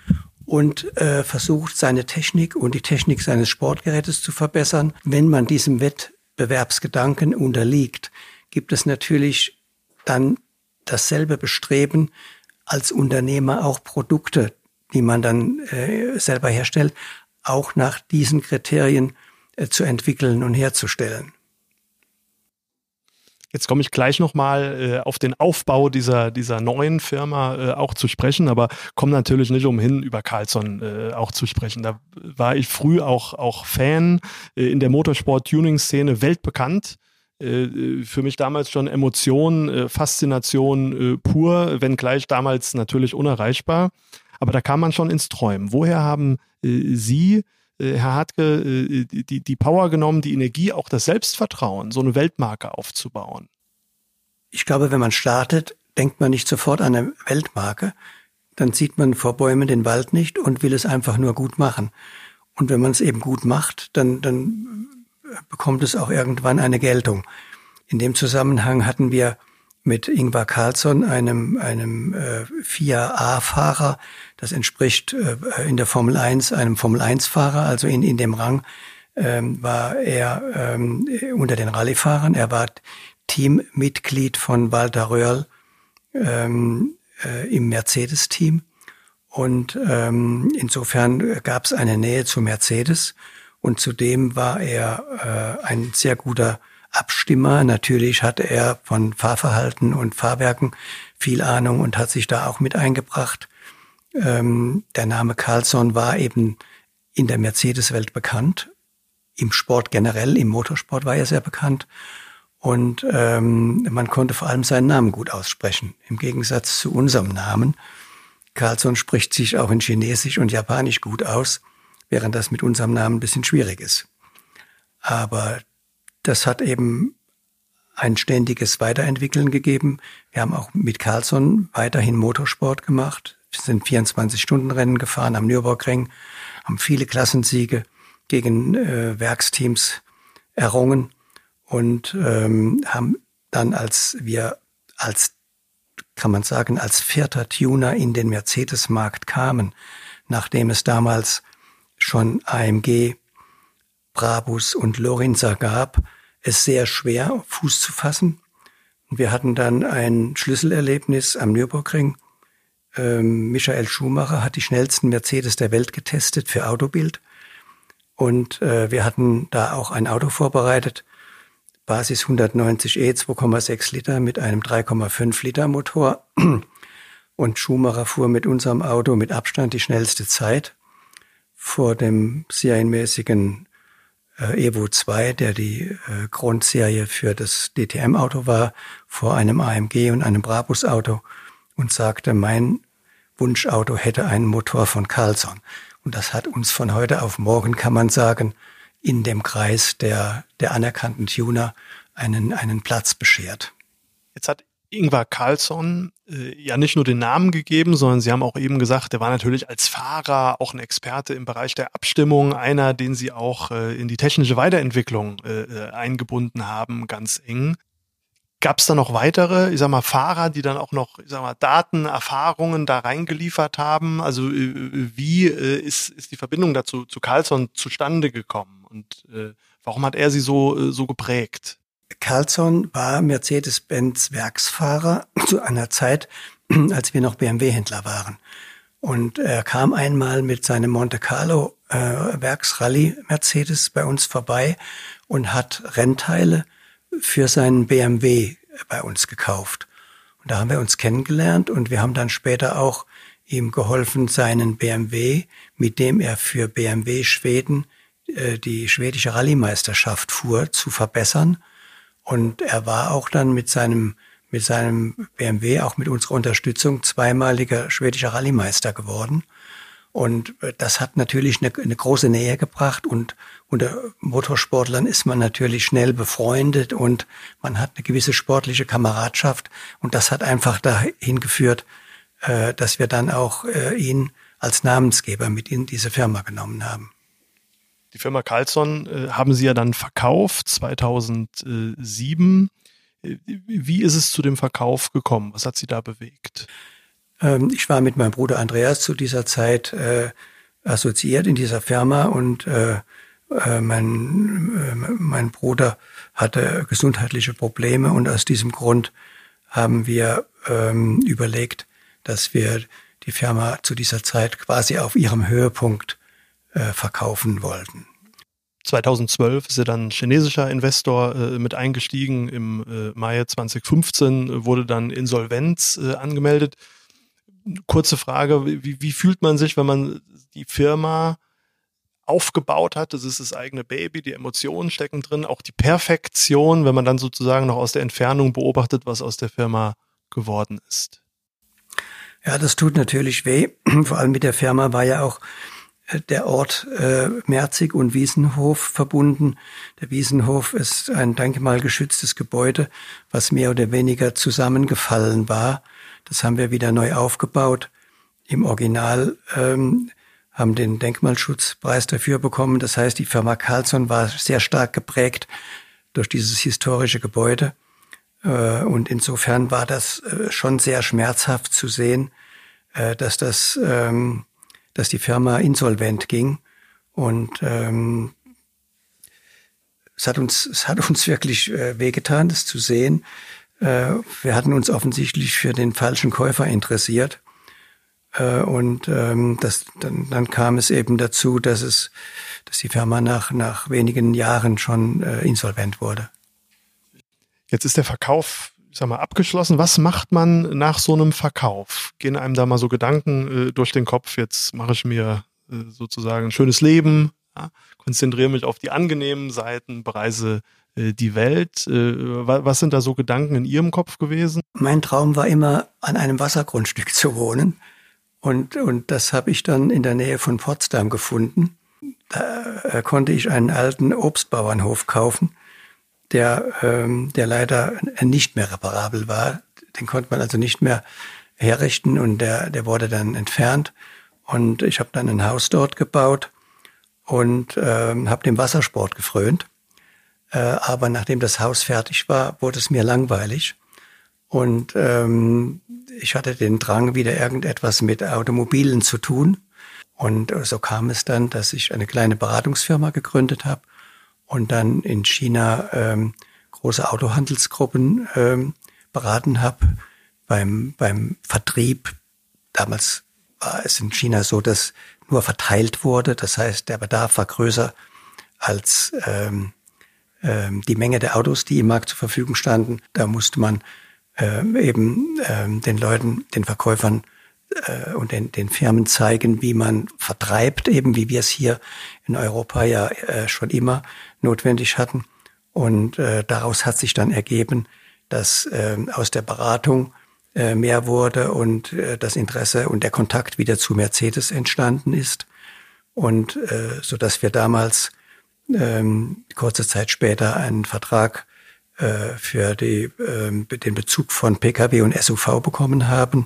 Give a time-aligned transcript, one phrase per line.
[0.45, 4.93] und äh, versucht seine Technik und die Technik seines Sportgerätes zu verbessern.
[5.03, 5.81] Wenn man diesem
[6.37, 8.11] Wettbewerbsgedanken unterliegt,
[8.51, 9.59] gibt es natürlich
[10.05, 10.37] dann
[10.85, 12.11] dasselbe Bestreben,
[12.65, 14.53] als Unternehmer auch Produkte,
[14.93, 16.93] die man dann äh, selber herstellt,
[17.43, 19.13] auch nach diesen Kriterien
[19.55, 21.33] äh, zu entwickeln und herzustellen.
[23.53, 27.93] Jetzt komme ich gleich nochmal äh, auf den Aufbau dieser, dieser neuen Firma äh, auch
[27.93, 31.81] zu sprechen, aber komme natürlich nicht umhin, über Carlson äh, auch zu sprechen.
[31.81, 34.19] Da war ich früh auch, auch Fan
[34.57, 36.95] äh, in der Motorsport-Tuning-Szene weltbekannt.
[37.39, 43.91] Äh, für mich damals schon Emotion, äh, Faszination äh, pur, wenngleich damals natürlich unerreichbar.
[44.39, 45.71] Aber da kam man schon ins Träumen.
[45.71, 47.43] Woher haben äh, Sie, äh,
[47.79, 52.77] Herr Hartke, äh, die, die Power genommen, die Energie, auch das Selbstvertrauen, so eine Weltmarke
[52.77, 53.49] aufzubauen?
[54.49, 57.93] Ich glaube, wenn man startet, denkt man nicht sofort an eine Weltmarke.
[58.55, 61.91] Dann sieht man vor Bäumen den Wald nicht und will es einfach nur gut machen.
[62.55, 64.87] Und wenn man es eben gut macht, dann, dann
[65.49, 67.23] bekommt es auch irgendwann eine Geltung.
[67.87, 69.37] In dem Zusammenhang hatten wir
[69.87, 73.97] mit Ingvar Carlsson, einem, einem äh, FIA-A-Fahrer.
[74.35, 78.63] Das entspricht äh, in der Formel 1 einem Formel 1-Fahrer, also in, in dem Rang
[79.15, 82.35] ähm, war er ähm, unter den Rallye-Fahrern.
[82.35, 82.67] Er war
[83.27, 85.47] Teammitglied von Walter Röhrl
[86.13, 88.61] ähm, äh, im Mercedes-Team.
[89.29, 93.15] Und ähm, insofern gab es eine Nähe zu Mercedes.
[93.61, 96.59] Und zudem war er äh, ein sehr guter
[96.91, 97.63] Abstimmer.
[97.63, 100.71] Natürlich hatte er von Fahrverhalten und Fahrwerken
[101.17, 103.49] viel Ahnung und hat sich da auch mit eingebracht.
[104.13, 106.57] Ähm, der Name Carlsson war eben
[107.13, 108.71] in der Mercedes-Welt bekannt.
[109.35, 111.87] Im Sport generell, im Motorsport war er sehr bekannt.
[112.59, 117.75] Und ähm, man konnte vor allem seinen Namen gut aussprechen, im Gegensatz zu unserem Namen.
[118.55, 121.61] Carlsson spricht sich auch in Chinesisch und Japanisch gut aus,
[122.09, 124.07] während das mit unserem Namen ein bisschen schwierig ist.
[124.99, 125.59] Aber
[126.27, 127.15] das hat eben
[127.95, 129.99] ein ständiges Weiterentwickeln gegeben.
[130.31, 133.39] Wir haben auch mit Carlsson weiterhin Motorsport gemacht.
[133.51, 136.09] Wir sind 24-Stunden-Rennen gefahren am Nürburgring,
[136.63, 137.83] haben viele Klassensiege
[138.27, 140.01] gegen äh, Werksteams
[140.53, 141.11] errungen
[141.63, 143.17] und ähm, haben
[143.51, 144.57] dann, als wir
[144.97, 145.33] als,
[146.15, 149.73] kann man sagen, als vierter Tuner in den Mercedes-Markt kamen,
[150.27, 151.41] nachdem es damals
[151.97, 153.15] schon AMG,
[154.13, 156.03] Brabus und Lorenza gab,
[156.47, 158.39] es sehr schwer, Fuß zu fassen.
[159.09, 162.17] Wir hatten dann ein Schlüsselerlebnis am Nürburgring.
[162.95, 167.21] Ähm, Michael Schumacher hat die schnellsten Mercedes der Welt getestet für Autobild.
[168.15, 171.05] Und äh, wir hatten da auch ein Auto vorbereitet,
[171.85, 176.23] Basis 190e, 2,6 Liter mit einem 3,5 Liter Motor.
[177.35, 180.75] Und Schumacher fuhr mit unserem Auto mit Abstand die schnellste Zeit
[181.53, 183.66] vor dem serienmäßigen
[184.39, 188.73] äh, Evo 2, der die äh, Grundserie für das DTM-Auto war,
[189.07, 191.21] vor einem AMG und einem Brabus-Auto
[191.75, 192.81] und sagte, mein
[193.37, 195.59] Wunschauto hätte einen Motor von Carlson.
[196.03, 198.53] Und das hat uns von heute auf morgen, kann man sagen,
[199.01, 201.75] in dem Kreis der, der anerkannten Tuner
[202.13, 203.73] einen, einen Platz beschert.
[204.33, 208.55] Jetzt hat Ingvar Carlsson äh, ja nicht nur den Namen gegeben, sondern Sie haben auch
[208.55, 212.93] eben gesagt, er war natürlich als Fahrer auch ein Experte im Bereich der Abstimmung, einer,
[212.93, 217.75] den Sie auch äh, in die technische Weiterentwicklung äh, äh eingebunden haben, ganz eng.
[218.59, 221.41] Gab es da noch weitere, ich sag mal, Fahrer, die dann auch noch, ich sag
[221.41, 224.21] mal, Daten, Erfahrungen da reingeliefert haben?
[224.21, 229.25] Also äh, wie äh, ist, ist die Verbindung dazu zu Carlsson zustande gekommen und
[229.83, 231.77] warum hat er sie so, so geprägt?
[232.19, 236.27] Carlson war Mercedes-Benz Werksfahrer zu einer Zeit,
[236.91, 238.37] als wir noch BMW-Händler waren.
[238.99, 244.77] Und er kam einmal mit seinem Monte Carlo äh, Werksrallye Mercedes bei uns vorbei
[245.27, 246.65] und hat Rennteile
[247.19, 248.55] für seinen BMW
[248.87, 249.87] bei uns gekauft.
[250.41, 253.05] Und da haben wir uns kennengelernt und wir haben dann später auch
[253.45, 255.43] ihm geholfen, seinen BMW,
[255.77, 257.85] mit dem er für BMW Schweden
[258.27, 261.57] äh, die schwedische Rallye-Meisterschaft fuhr, zu verbessern.
[262.27, 264.15] Und er war auch dann mit seinem,
[264.51, 269.45] mit seinem BMW, auch mit unserer Unterstützung, zweimaliger schwedischer Rallye-Meister geworden.
[270.11, 273.37] Und äh, das hat natürlich eine, eine, große Nähe gebracht und
[273.69, 277.27] unter Motorsportlern ist man natürlich schnell befreundet und
[277.61, 279.69] man hat eine gewisse sportliche Kameradschaft
[279.99, 281.85] und das hat einfach dahin geführt,
[282.41, 287.09] äh, dass wir dann auch äh, ihn als Namensgeber mit in diese Firma genommen haben.
[288.13, 292.69] Die Firma Carlsson äh, haben Sie ja dann verkauft 2007.
[293.21, 295.53] Äh, wie ist es zu dem Verkauf gekommen?
[295.53, 296.67] Was hat Sie da bewegt?
[297.41, 300.31] Ähm, ich war mit meinem Bruder Andreas zu dieser Zeit äh,
[300.83, 303.01] assoziiert in dieser Firma und äh,
[303.49, 305.97] äh mein, äh, mein Bruder
[306.33, 309.11] hatte gesundheitliche Probleme und aus diesem Grund
[309.67, 311.87] haben wir ähm, überlegt,
[312.23, 312.83] dass wir
[313.23, 316.16] die Firma zu dieser Zeit quasi auf ihrem Höhepunkt
[316.77, 318.05] äh, verkaufen wollten.
[318.83, 322.47] 2012 ist er dann chinesischer Investor äh, mit eingestiegen.
[322.47, 326.75] Im äh, Mai 2015 wurde dann Insolvenz äh, angemeldet.
[327.85, 330.21] Kurze Frage, wie, wie, fühlt man sich, wenn man
[330.53, 331.37] die Firma
[332.25, 333.11] aufgebaut hat?
[333.11, 337.17] Das ist das eigene Baby, die Emotionen stecken drin, auch die Perfektion, wenn man dann
[337.17, 339.95] sozusagen noch aus der Entfernung beobachtet, was aus der Firma
[340.29, 341.21] geworden ist.
[342.45, 343.69] Ja, das tut natürlich weh.
[344.03, 345.41] Vor allem mit der Firma war ja auch
[346.29, 349.55] der Ort äh, Merzig und Wiesenhof verbunden.
[349.99, 352.89] Der Wiesenhof ist ein denkmalgeschütztes Gebäude,
[353.31, 355.83] was mehr oder weniger zusammengefallen war.
[356.25, 357.89] Das haben wir wieder neu aufgebaut.
[358.47, 360.11] Im Original ähm,
[360.51, 362.79] haben den Denkmalschutzpreis dafür bekommen.
[362.79, 365.47] Das heißt, die Firma Carlsson war sehr stark geprägt
[366.13, 367.73] durch dieses historische Gebäude.
[368.43, 372.31] Äh, und insofern war das äh, schon sehr schmerzhaft zu sehen,
[372.93, 374.45] äh, dass das ähm,
[374.97, 376.57] dass die Firma insolvent ging.
[377.13, 378.33] Und ähm,
[380.15, 383.23] es hat uns, es hat uns wirklich äh, wehgetan, das zu sehen.
[383.79, 387.39] Äh, wir hatten uns offensichtlich für den falschen Käufer interessiert.
[388.33, 392.09] Äh, und ähm, das, dann, dann kam es eben dazu, dass es,
[392.65, 396.29] dass die Firma nach, nach wenigen Jahren schon äh, insolvent wurde.
[397.69, 399.77] Jetzt ist der Verkauf sag mal, abgeschlossen.
[399.77, 402.13] Was macht man nach so einem Verkauf?
[402.19, 404.37] Gehen einem da mal so Gedanken äh, durch den Kopf?
[404.37, 409.51] Jetzt mache ich mir äh, sozusagen ein schönes Leben, ja, konzentriere mich auf die angenehmen
[409.51, 410.61] Seiten, bereise
[410.95, 411.87] äh, die Welt.
[411.87, 412.15] Äh,
[412.47, 414.61] was sind da so Gedanken in Ihrem Kopf gewesen?
[414.73, 417.77] Mein Traum war immer, an einem Wassergrundstück zu wohnen.
[418.39, 421.75] Und, und das habe ich dann in der Nähe von Potsdam gefunden.
[422.29, 425.51] Da äh, konnte ich einen alten Obstbauernhof kaufen
[426.31, 429.61] der, ähm, der leider nicht mehr reparabel war.
[429.99, 431.03] Den konnte man also nicht mehr
[431.55, 433.93] herrichten und der, der wurde dann entfernt.
[434.43, 436.51] Und ich habe dann ein Haus dort gebaut
[437.25, 439.65] und ähm, habe dem Wassersport gefrönt.
[440.51, 443.75] Äh, aber nachdem das Haus fertig war, wurde es mir langweilig.
[444.47, 445.81] Und ähm,
[446.21, 449.57] ich hatte den Drang, wieder irgendetwas mit Automobilen zu tun.
[450.13, 453.81] Und so kam es dann, dass ich eine kleine Beratungsfirma gegründet habe
[454.47, 456.33] und dann in China ähm,
[456.71, 458.73] große Autohandelsgruppen ähm,
[459.13, 459.97] beraten habe
[460.47, 462.15] beim, beim Vertrieb.
[462.73, 463.23] Damals
[463.59, 464.93] war es in China so, dass
[465.29, 466.35] nur verteilt wurde.
[466.35, 467.93] Das heißt, der Bedarf war größer
[468.59, 469.73] als ähm,
[470.41, 473.01] ähm, die Menge der Autos, die im Markt zur Verfügung standen.
[473.13, 473.81] Da musste man
[474.37, 477.23] ähm, eben ähm, den Leuten, den Verkäufern
[477.85, 481.79] äh, und den, den Firmen zeigen, wie man vertreibt, eben wie wir es hier
[482.25, 484.03] in Europa ja äh, schon immer
[484.41, 485.25] notwendig hatten.
[485.73, 487.87] Und äh, daraus hat sich dann ergeben,
[488.29, 490.13] dass äh, aus der Beratung
[490.55, 495.45] äh, mehr wurde und äh, das Interesse und der Kontakt wieder zu Mercedes entstanden ist.
[496.13, 498.11] Und äh, so dass wir damals
[498.73, 501.45] ähm, kurze Zeit später einen Vertrag
[501.97, 506.45] äh, für die, äh, den Bezug von Pkw und SUV bekommen haben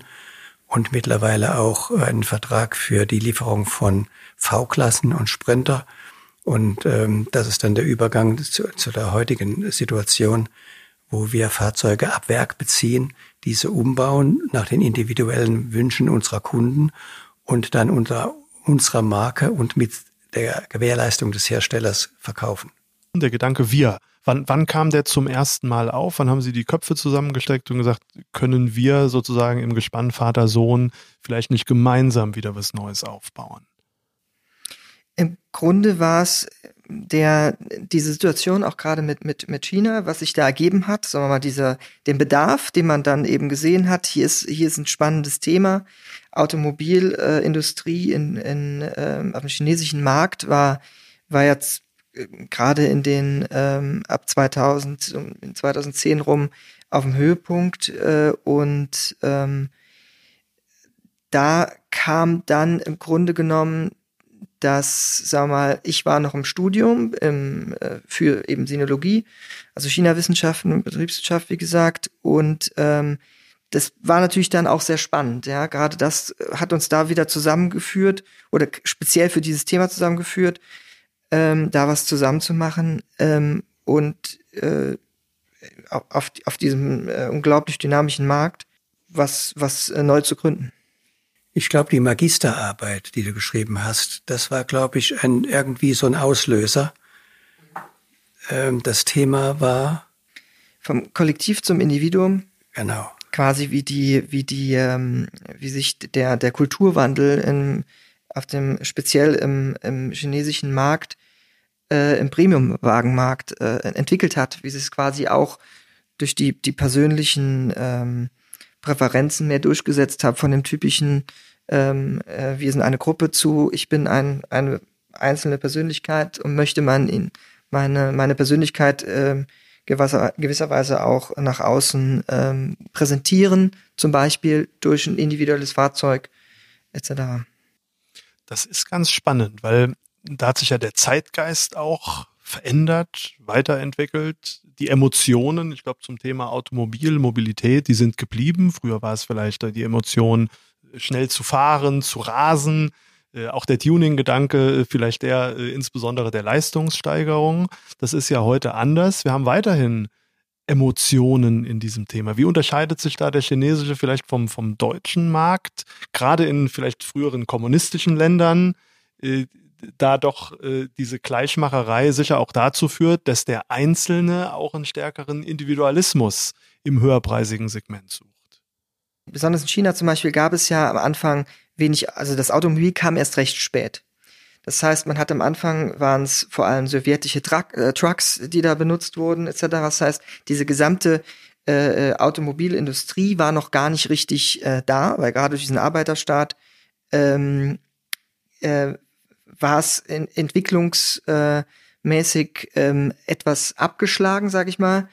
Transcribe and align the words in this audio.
und 0.68 0.92
mittlerweile 0.92 1.58
auch 1.58 1.92
einen 1.92 2.24
Vertrag 2.24 2.76
für 2.76 3.06
die 3.06 3.20
Lieferung 3.20 3.66
von 3.66 4.08
V-Klassen 4.38 5.14
und 5.14 5.30
Sprinter. 5.30 5.86
Und 6.44 6.86
ähm, 6.86 7.28
das 7.32 7.48
ist 7.48 7.64
dann 7.64 7.76
der 7.76 7.86
Übergang 7.86 8.38
zu, 8.38 8.70
zu 8.76 8.92
der 8.92 9.12
heutigen 9.12 9.72
Situation, 9.72 10.50
wo 11.10 11.32
wir 11.32 11.50
Fahrzeuge 11.50 12.14
ab 12.14 12.30
Werk 12.30 12.58
beziehen, 12.58 13.14
diese 13.44 13.70
umbauen 13.70 14.42
nach 14.52 14.68
den 14.68 14.82
individuellen 14.82 15.74
Wünschen 15.74 16.10
unserer 16.10 16.40
Kunden 16.40 16.92
und 17.44 17.76
dann 17.76 17.90
unter 17.90 18.34
unserer 18.66 19.02
Marke 19.02 19.52
und 19.52 19.78
mit 19.78 19.92
der 20.34 20.64
Gewährleistung 20.70 21.32
des 21.32 21.50
Herstellers 21.50 22.14
verkaufen. 22.18 22.72
Der 23.16 23.30
Gedanke 23.30 23.72
wir. 23.72 23.98
Wann, 24.24 24.48
wann 24.48 24.68
kam 24.68 24.92
der 24.92 25.04
zum 25.04 25.28
ersten 25.28 25.68
Mal 25.68 25.90
auf? 25.90 26.20
Wann 26.20 26.30
haben 26.30 26.42
Sie 26.42 26.52
die 26.52 26.64
Köpfe 26.64 26.96
zusammengesteckt 26.96 27.72
und 27.72 27.80
gesagt, 27.80 28.04
können 28.32 28.76
wir 28.76 29.10
sozusagen 29.10 29.60
im 29.60 29.74
Gespann 29.74 30.12
Vater, 30.12 30.48
Sohn 30.48 30.92
vielleicht 31.22 31.50
nicht 31.50 31.66
gemeinsam 31.66 32.36
wieder 32.36 32.56
was 32.56 32.74
Neues 32.74 33.04
aufbauen? 33.04 33.66
Im 35.22 35.38
Grunde 35.52 36.00
war 36.00 36.24
es 36.24 36.48
der, 36.88 37.56
diese 37.78 38.12
Situation 38.12 38.64
auch 38.64 38.76
gerade 38.76 39.04
mit, 39.04 39.24
mit, 39.24 39.48
mit 39.48 39.68
China, 39.68 40.08
was 40.08 40.20
sich 40.20 40.34
da 40.34 40.48
ergeben 40.48 40.88
hat, 40.88 41.06
sagen 41.06 41.26
wir 41.26 41.30
mal, 41.30 41.40
dieser, 41.40 41.78
den 42.08 42.18
Bedarf, 42.18 42.72
den 42.72 42.88
man 42.88 43.04
dann 43.04 43.24
eben 43.24 43.48
gesehen 43.48 43.88
hat, 43.88 44.08
hier 44.08 44.26
ist, 44.26 44.50
hier 44.50 44.66
ist 44.66 44.80
ein 44.80 44.88
spannendes 44.88 45.40
Thema. 45.40 45.86
Automobilindustrie 46.32 48.12
äh, 48.12 48.16
in, 48.16 48.36
in, 48.36 48.90
ähm, 48.96 49.36
auf 49.36 49.42
dem 49.42 49.50
chinesischen 49.50 50.02
Markt 50.02 50.50
war, 50.50 50.82
war 51.30 51.44
jetzt 51.44 51.84
äh, 52.14 52.26
gerade 52.50 52.88
in 52.88 53.04
den 53.04 53.48
ähm, 53.52 54.02
ab 54.08 54.28
2000, 54.28 55.16
in 55.42 55.54
2010 55.54 56.20
rum 56.20 56.50
auf 56.90 57.04
dem 57.04 57.14
Höhepunkt 57.14 57.90
äh, 57.90 58.34
und 58.44 59.16
ähm, 59.22 59.70
da 61.30 61.72
kam 61.92 62.44
dann 62.48 62.80
im 62.80 62.98
Grunde 62.98 63.36
genommen 63.36 63.92
dass, 64.64 65.18
sag 65.18 65.50
mal, 65.50 65.80
ich 65.84 66.06
war 66.06 66.20
noch 66.20 66.34
im 66.34 66.46
Studium 66.46 67.14
im, 67.20 67.76
äh, 67.82 68.00
für 68.08 68.48
eben 68.48 68.68
Sinologie, 68.68 69.26
also 69.76 69.90
China-Wissenschaften 69.90 70.72
und 70.72 70.84
Betriebswirtschaft, 70.84 71.50
wie 71.50 71.58
gesagt, 71.58 72.12
und 72.22 72.72
ähm, 72.78 73.18
das 73.72 73.94
war 74.02 74.20
natürlich 74.20 74.50
dann 74.50 74.68
auch 74.68 74.82
sehr 74.82 74.98
spannend. 74.98 75.46
Ja, 75.46 75.68
gerade 75.68 75.96
das 75.96 76.36
hat 76.54 76.74
uns 76.74 76.90
da 76.90 77.10
wieder 77.10 77.28
zusammengeführt 77.28 78.24
oder 78.52 78.68
speziell 78.84 79.30
für 79.30 79.42
dieses 79.42 79.66
Thema 79.66 79.90
zusammengeführt, 79.90 80.60
ähm, 81.32 81.72
da 81.72 81.88
was 81.88 82.06
zusammenzumachen 82.06 83.02
ähm, 83.18 83.64
und 83.86 84.40
äh, 84.52 84.98
auf, 85.90 86.32
auf 86.46 86.58
diesem 86.58 87.08
äh, 87.08 87.28
unglaublich 87.30 87.78
dynamischen 87.78 88.28
Markt 88.28 88.66
was 89.12 89.54
was 89.56 89.90
äh, 89.90 90.04
neu 90.04 90.22
zu 90.22 90.36
gründen. 90.36 90.72
Ich 91.54 91.68
glaube, 91.68 91.90
die 91.90 92.00
Magisterarbeit, 92.00 93.16
die 93.16 93.24
du 93.24 93.34
geschrieben 93.34 93.84
hast, 93.84 94.24
das 94.28 94.52
war, 94.52 94.64
glaube 94.64 95.00
ich, 95.00 95.22
ein, 95.24 95.44
irgendwie 95.44 95.94
so 95.94 96.08
ein 96.08 96.16
Auslöser. 96.16 96.94
Ähm, 98.50 98.82
das 98.84 99.04
Thema 99.04 99.60
war 99.60 100.08
vom 100.80 101.14
Kollektiv 101.14 101.62
zum 101.62 101.82
Individuum. 101.82 102.44
Genau. 102.74 103.12
Quasi 103.32 103.70
wie 103.72 103.84
die, 103.84 104.32
wie 104.32 104.44
die, 104.44 104.74
ähm, 104.74 105.28
wie 105.58 105.70
sich 105.70 106.00
der 106.00 106.38
der 106.38 106.52
Kulturwandel 106.52 107.40
in, 107.40 107.84
auf 108.30 108.46
dem 108.46 108.84
speziell 108.84 109.36
im, 109.36 109.78
im 109.82 110.12
chinesischen 110.12 110.74
Markt, 110.74 111.18
äh, 111.92 112.18
im 112.18 112.30
Premiumwagenmarkt 112.30 113.60
äh, 113.60 113.80
entwickelt 113.94 114.38
hat, 114.38 114.64
wie 114.64 114.70
sich 114.70 114.84
es 114.84 114.92
quasi 114.92 115.28
auch 115.28 115.60
durch 116.18 116.34
die 116.34 116.60
die 116.62 116.72
persönlichen 116.72 117.74
ähm, 117.76 118.30
Präferenzen 118.82 119.48
mehr 119.48 119.60
durchgesetzt 119.60 120.24
habe 120.24 120.38
von 120.38 120.52
dem 120.52 120.64
typischen, 120.64 121.26
ähm, 121.68 122.22
äh, 122.26 122.60
wir 122.60 122.72
sind 122.72 122.82
eine 122.82 122.98
Gruppe 122.98 123.32
zu, 123.32 123.70
ich 123.74 123.90
bin 123.90 124.08
ein, 124.08 124.44
eine 124.50 124.82
einzelne 125.14 125.58
Persönlichkeit 125.58 126.40
und 126.40 126.56
möchte 126.56 126.82
man 126.82 127.08
in 127.08 127.32
meine, 127.70 128.12
meine 128.12 128.36
Persönlichkeit 128.36 129.04
äh, 129.04 129.46
gewisser, 129.86 130.34
gewisserweise 130.38 131.04
auch 131.04 131.36
nach 131.38 131.60
außen 131.60 132.24
ähm, 132.28 132.78
präsentieren, 132.94 133.72
zum 133.98 134.12
Beispiel 134.12 134.70
durch 134.80 135.08
ein 135.08 135.18
individuelles 135.18 135.74
Fahrzeug 135.74 136.30
etc. 136.94 137.44
Das 138.46 138.66
ist 138.66 138.90
ganz 138.90 139.10
spannend, 139.10 139.64
weil 139.64 139.94
da 140.24 140.48
hat 140.48 140.58
sich 140.58 140.70
ja 140.70 140.78
der 140.78 140.94
Zeitgeist 140.94 141.78
auch 141.78 142.28
verändert, 142.38 143.34
weiterentwickelt. 143.40 144.62
Die 144.80 144.88
Emotionen, 144.88 145.72
ich 145.72 145.84
glaube 145.84 146.00
zum 146.02 146.18
Thema 146.18 146.50
Automobil, 146.50 147.20
Mobilität, 147.20 147.88
die 147.88 147.94
sind 147.94 148.18
geblieben. 148.18 148.72
Früher 148.72 149.02
war 149.02 149.14
es 149.14 149.24
vielleicht 149.24 149.76
die 149.76 149.84
Emotion, 149.84 150.50
schnell 150.96 151.30
zu 151.30 151.44
fahren, 151.44 152.02
zu 152.02 152.20
rasen. 152.20 152.92
Äh, 153.34 153.48
auch 153.48 153.66
der 153.66 153.80
Tuning-Gedanke, 153.80 154.86
vielleicht 154.90 155.22
der 155.22 155.56
äh, 155.58 155.72
insbesondere 155.72 156.32
der 156.32 156.44
Leistungssteigerung. 156.44 157.68
Das 157.98 158.14
ist 158.14 158.30
ja 158.30 158.42
heute 158.42 158.74
anders. 158.74 159.24
Wir 159.24 159.32
haben 159.32 159.46
weiterhin 159.46 160.08
Emotionen 160.68 161.66
in 161.66 161.80
diesem 161.80 162.08
Thema. 162.08 162.38
Wie 162.38 162.46
unterscheidet 162.46 163.00
sich 163.00 163.16
da 163.16 163.32
der 163.32 163.42
chinesische 163.42 163.96
vielleicht 163.96 164.28
vom, 164.28 164.48
vom 164.48 164.78
deutschen 164.78 165.32
Markt? 165.32 165.84
Gerade 166.14 166.46
in 166.46 166.70
vielleicht 166.70 167.04
früheren 167.04 167.48
kommunistischen 167.48 168.16
Ländern, 168.16 168.74
äh, 169.22 169.46
da 169.98 170.18
doch 170.18 170.60
äh, 170.62 170.88
diese 170.98 171.20
Gleichmacherei 171.20 172.12
sicher 172.12 172.40
auch 172.40 172.52
dazu 172.52 172.88
führt, 172.88 173.28
dass 173.28 173.46
der 173.46 173.70
Einzelne 173.70 174.54
auch 174.54 174.74
einen 174.74 174.86
stärkeren 174.86 175.44
Individualismus 175.44 176.54
im 176.84 177.02
höherpreisigen 177.02 177.70
Segment 177.70 178.10
sucht. 178.10 178.30
Besonders 179.26 179.62
in 179.62 179.68
China 179.68 179.94
zum 179.94 180.08
Beispiel 180.08 180.32
gab 180.32 180.54
es 180.54 180.70
ja 180.70 180.90
am 180.90 180.98
Anfang 180.98 181.46
wenig, 181.76 182.14
also 182.14 182.36
das 182.36 182.52
Automobil 182.52 182.92
kam 182.92 183.18
erst 183.18 183.38
recht 183.38 183.58
spät. 183.58 184.04
Das 184.64 184.84
heißt, 184.84 185.08
man 185.08 185.18
hat 185.18 185.32
am 185.32 185.42
Anfang 185.42 186.00
waren 186.00 186.24
es 186.24 186.48
vor 186.50 186.68
allem 186.68 186.86
sowjetische 186.88 187.42
Truck, 187.42 187.74
äh, 187.76 187.94
Trucks, 187.94 188.42
die 188.44 188.62
da 188.62 188.76
benutzt 188.76 189.18
wurden, 189.18 189.48
etc. 189.48 189.62
Das 189.68 190.02
heißt, 190.02 190.22
diese 190.48 190.66
gesamte 190.66 191.24
äh, 191.68 192.10
äh, 192.10 192.14
Automobilindustrie 192.16 193.38
war 193.38 193.52
noch 193.52 193.72
gar 193.72 193.90
nicht 193.90 194.10
richtig 194.10 194.64
äh, 194.64 194.84
da, 194.86 195.16
weil 195.18 195.32
gerade 195.32 195.52
durch 195.52 195.62
diesen 195.62 195.78
Arbeiterstaat 195.78 196.56
ähm, 197.12 197.80
äh, 198.62 198.94
war 199.62 199.80
es 199.80 200.00
entwicklungsmäßig 200.00 202.72
ähm, 202.76 203.14
etwas 203.26 203.78
abgeschlagen, 203.78 204.50
sage 204.50 204.70
ich 204.70 204.80
mal. 204.80 205.10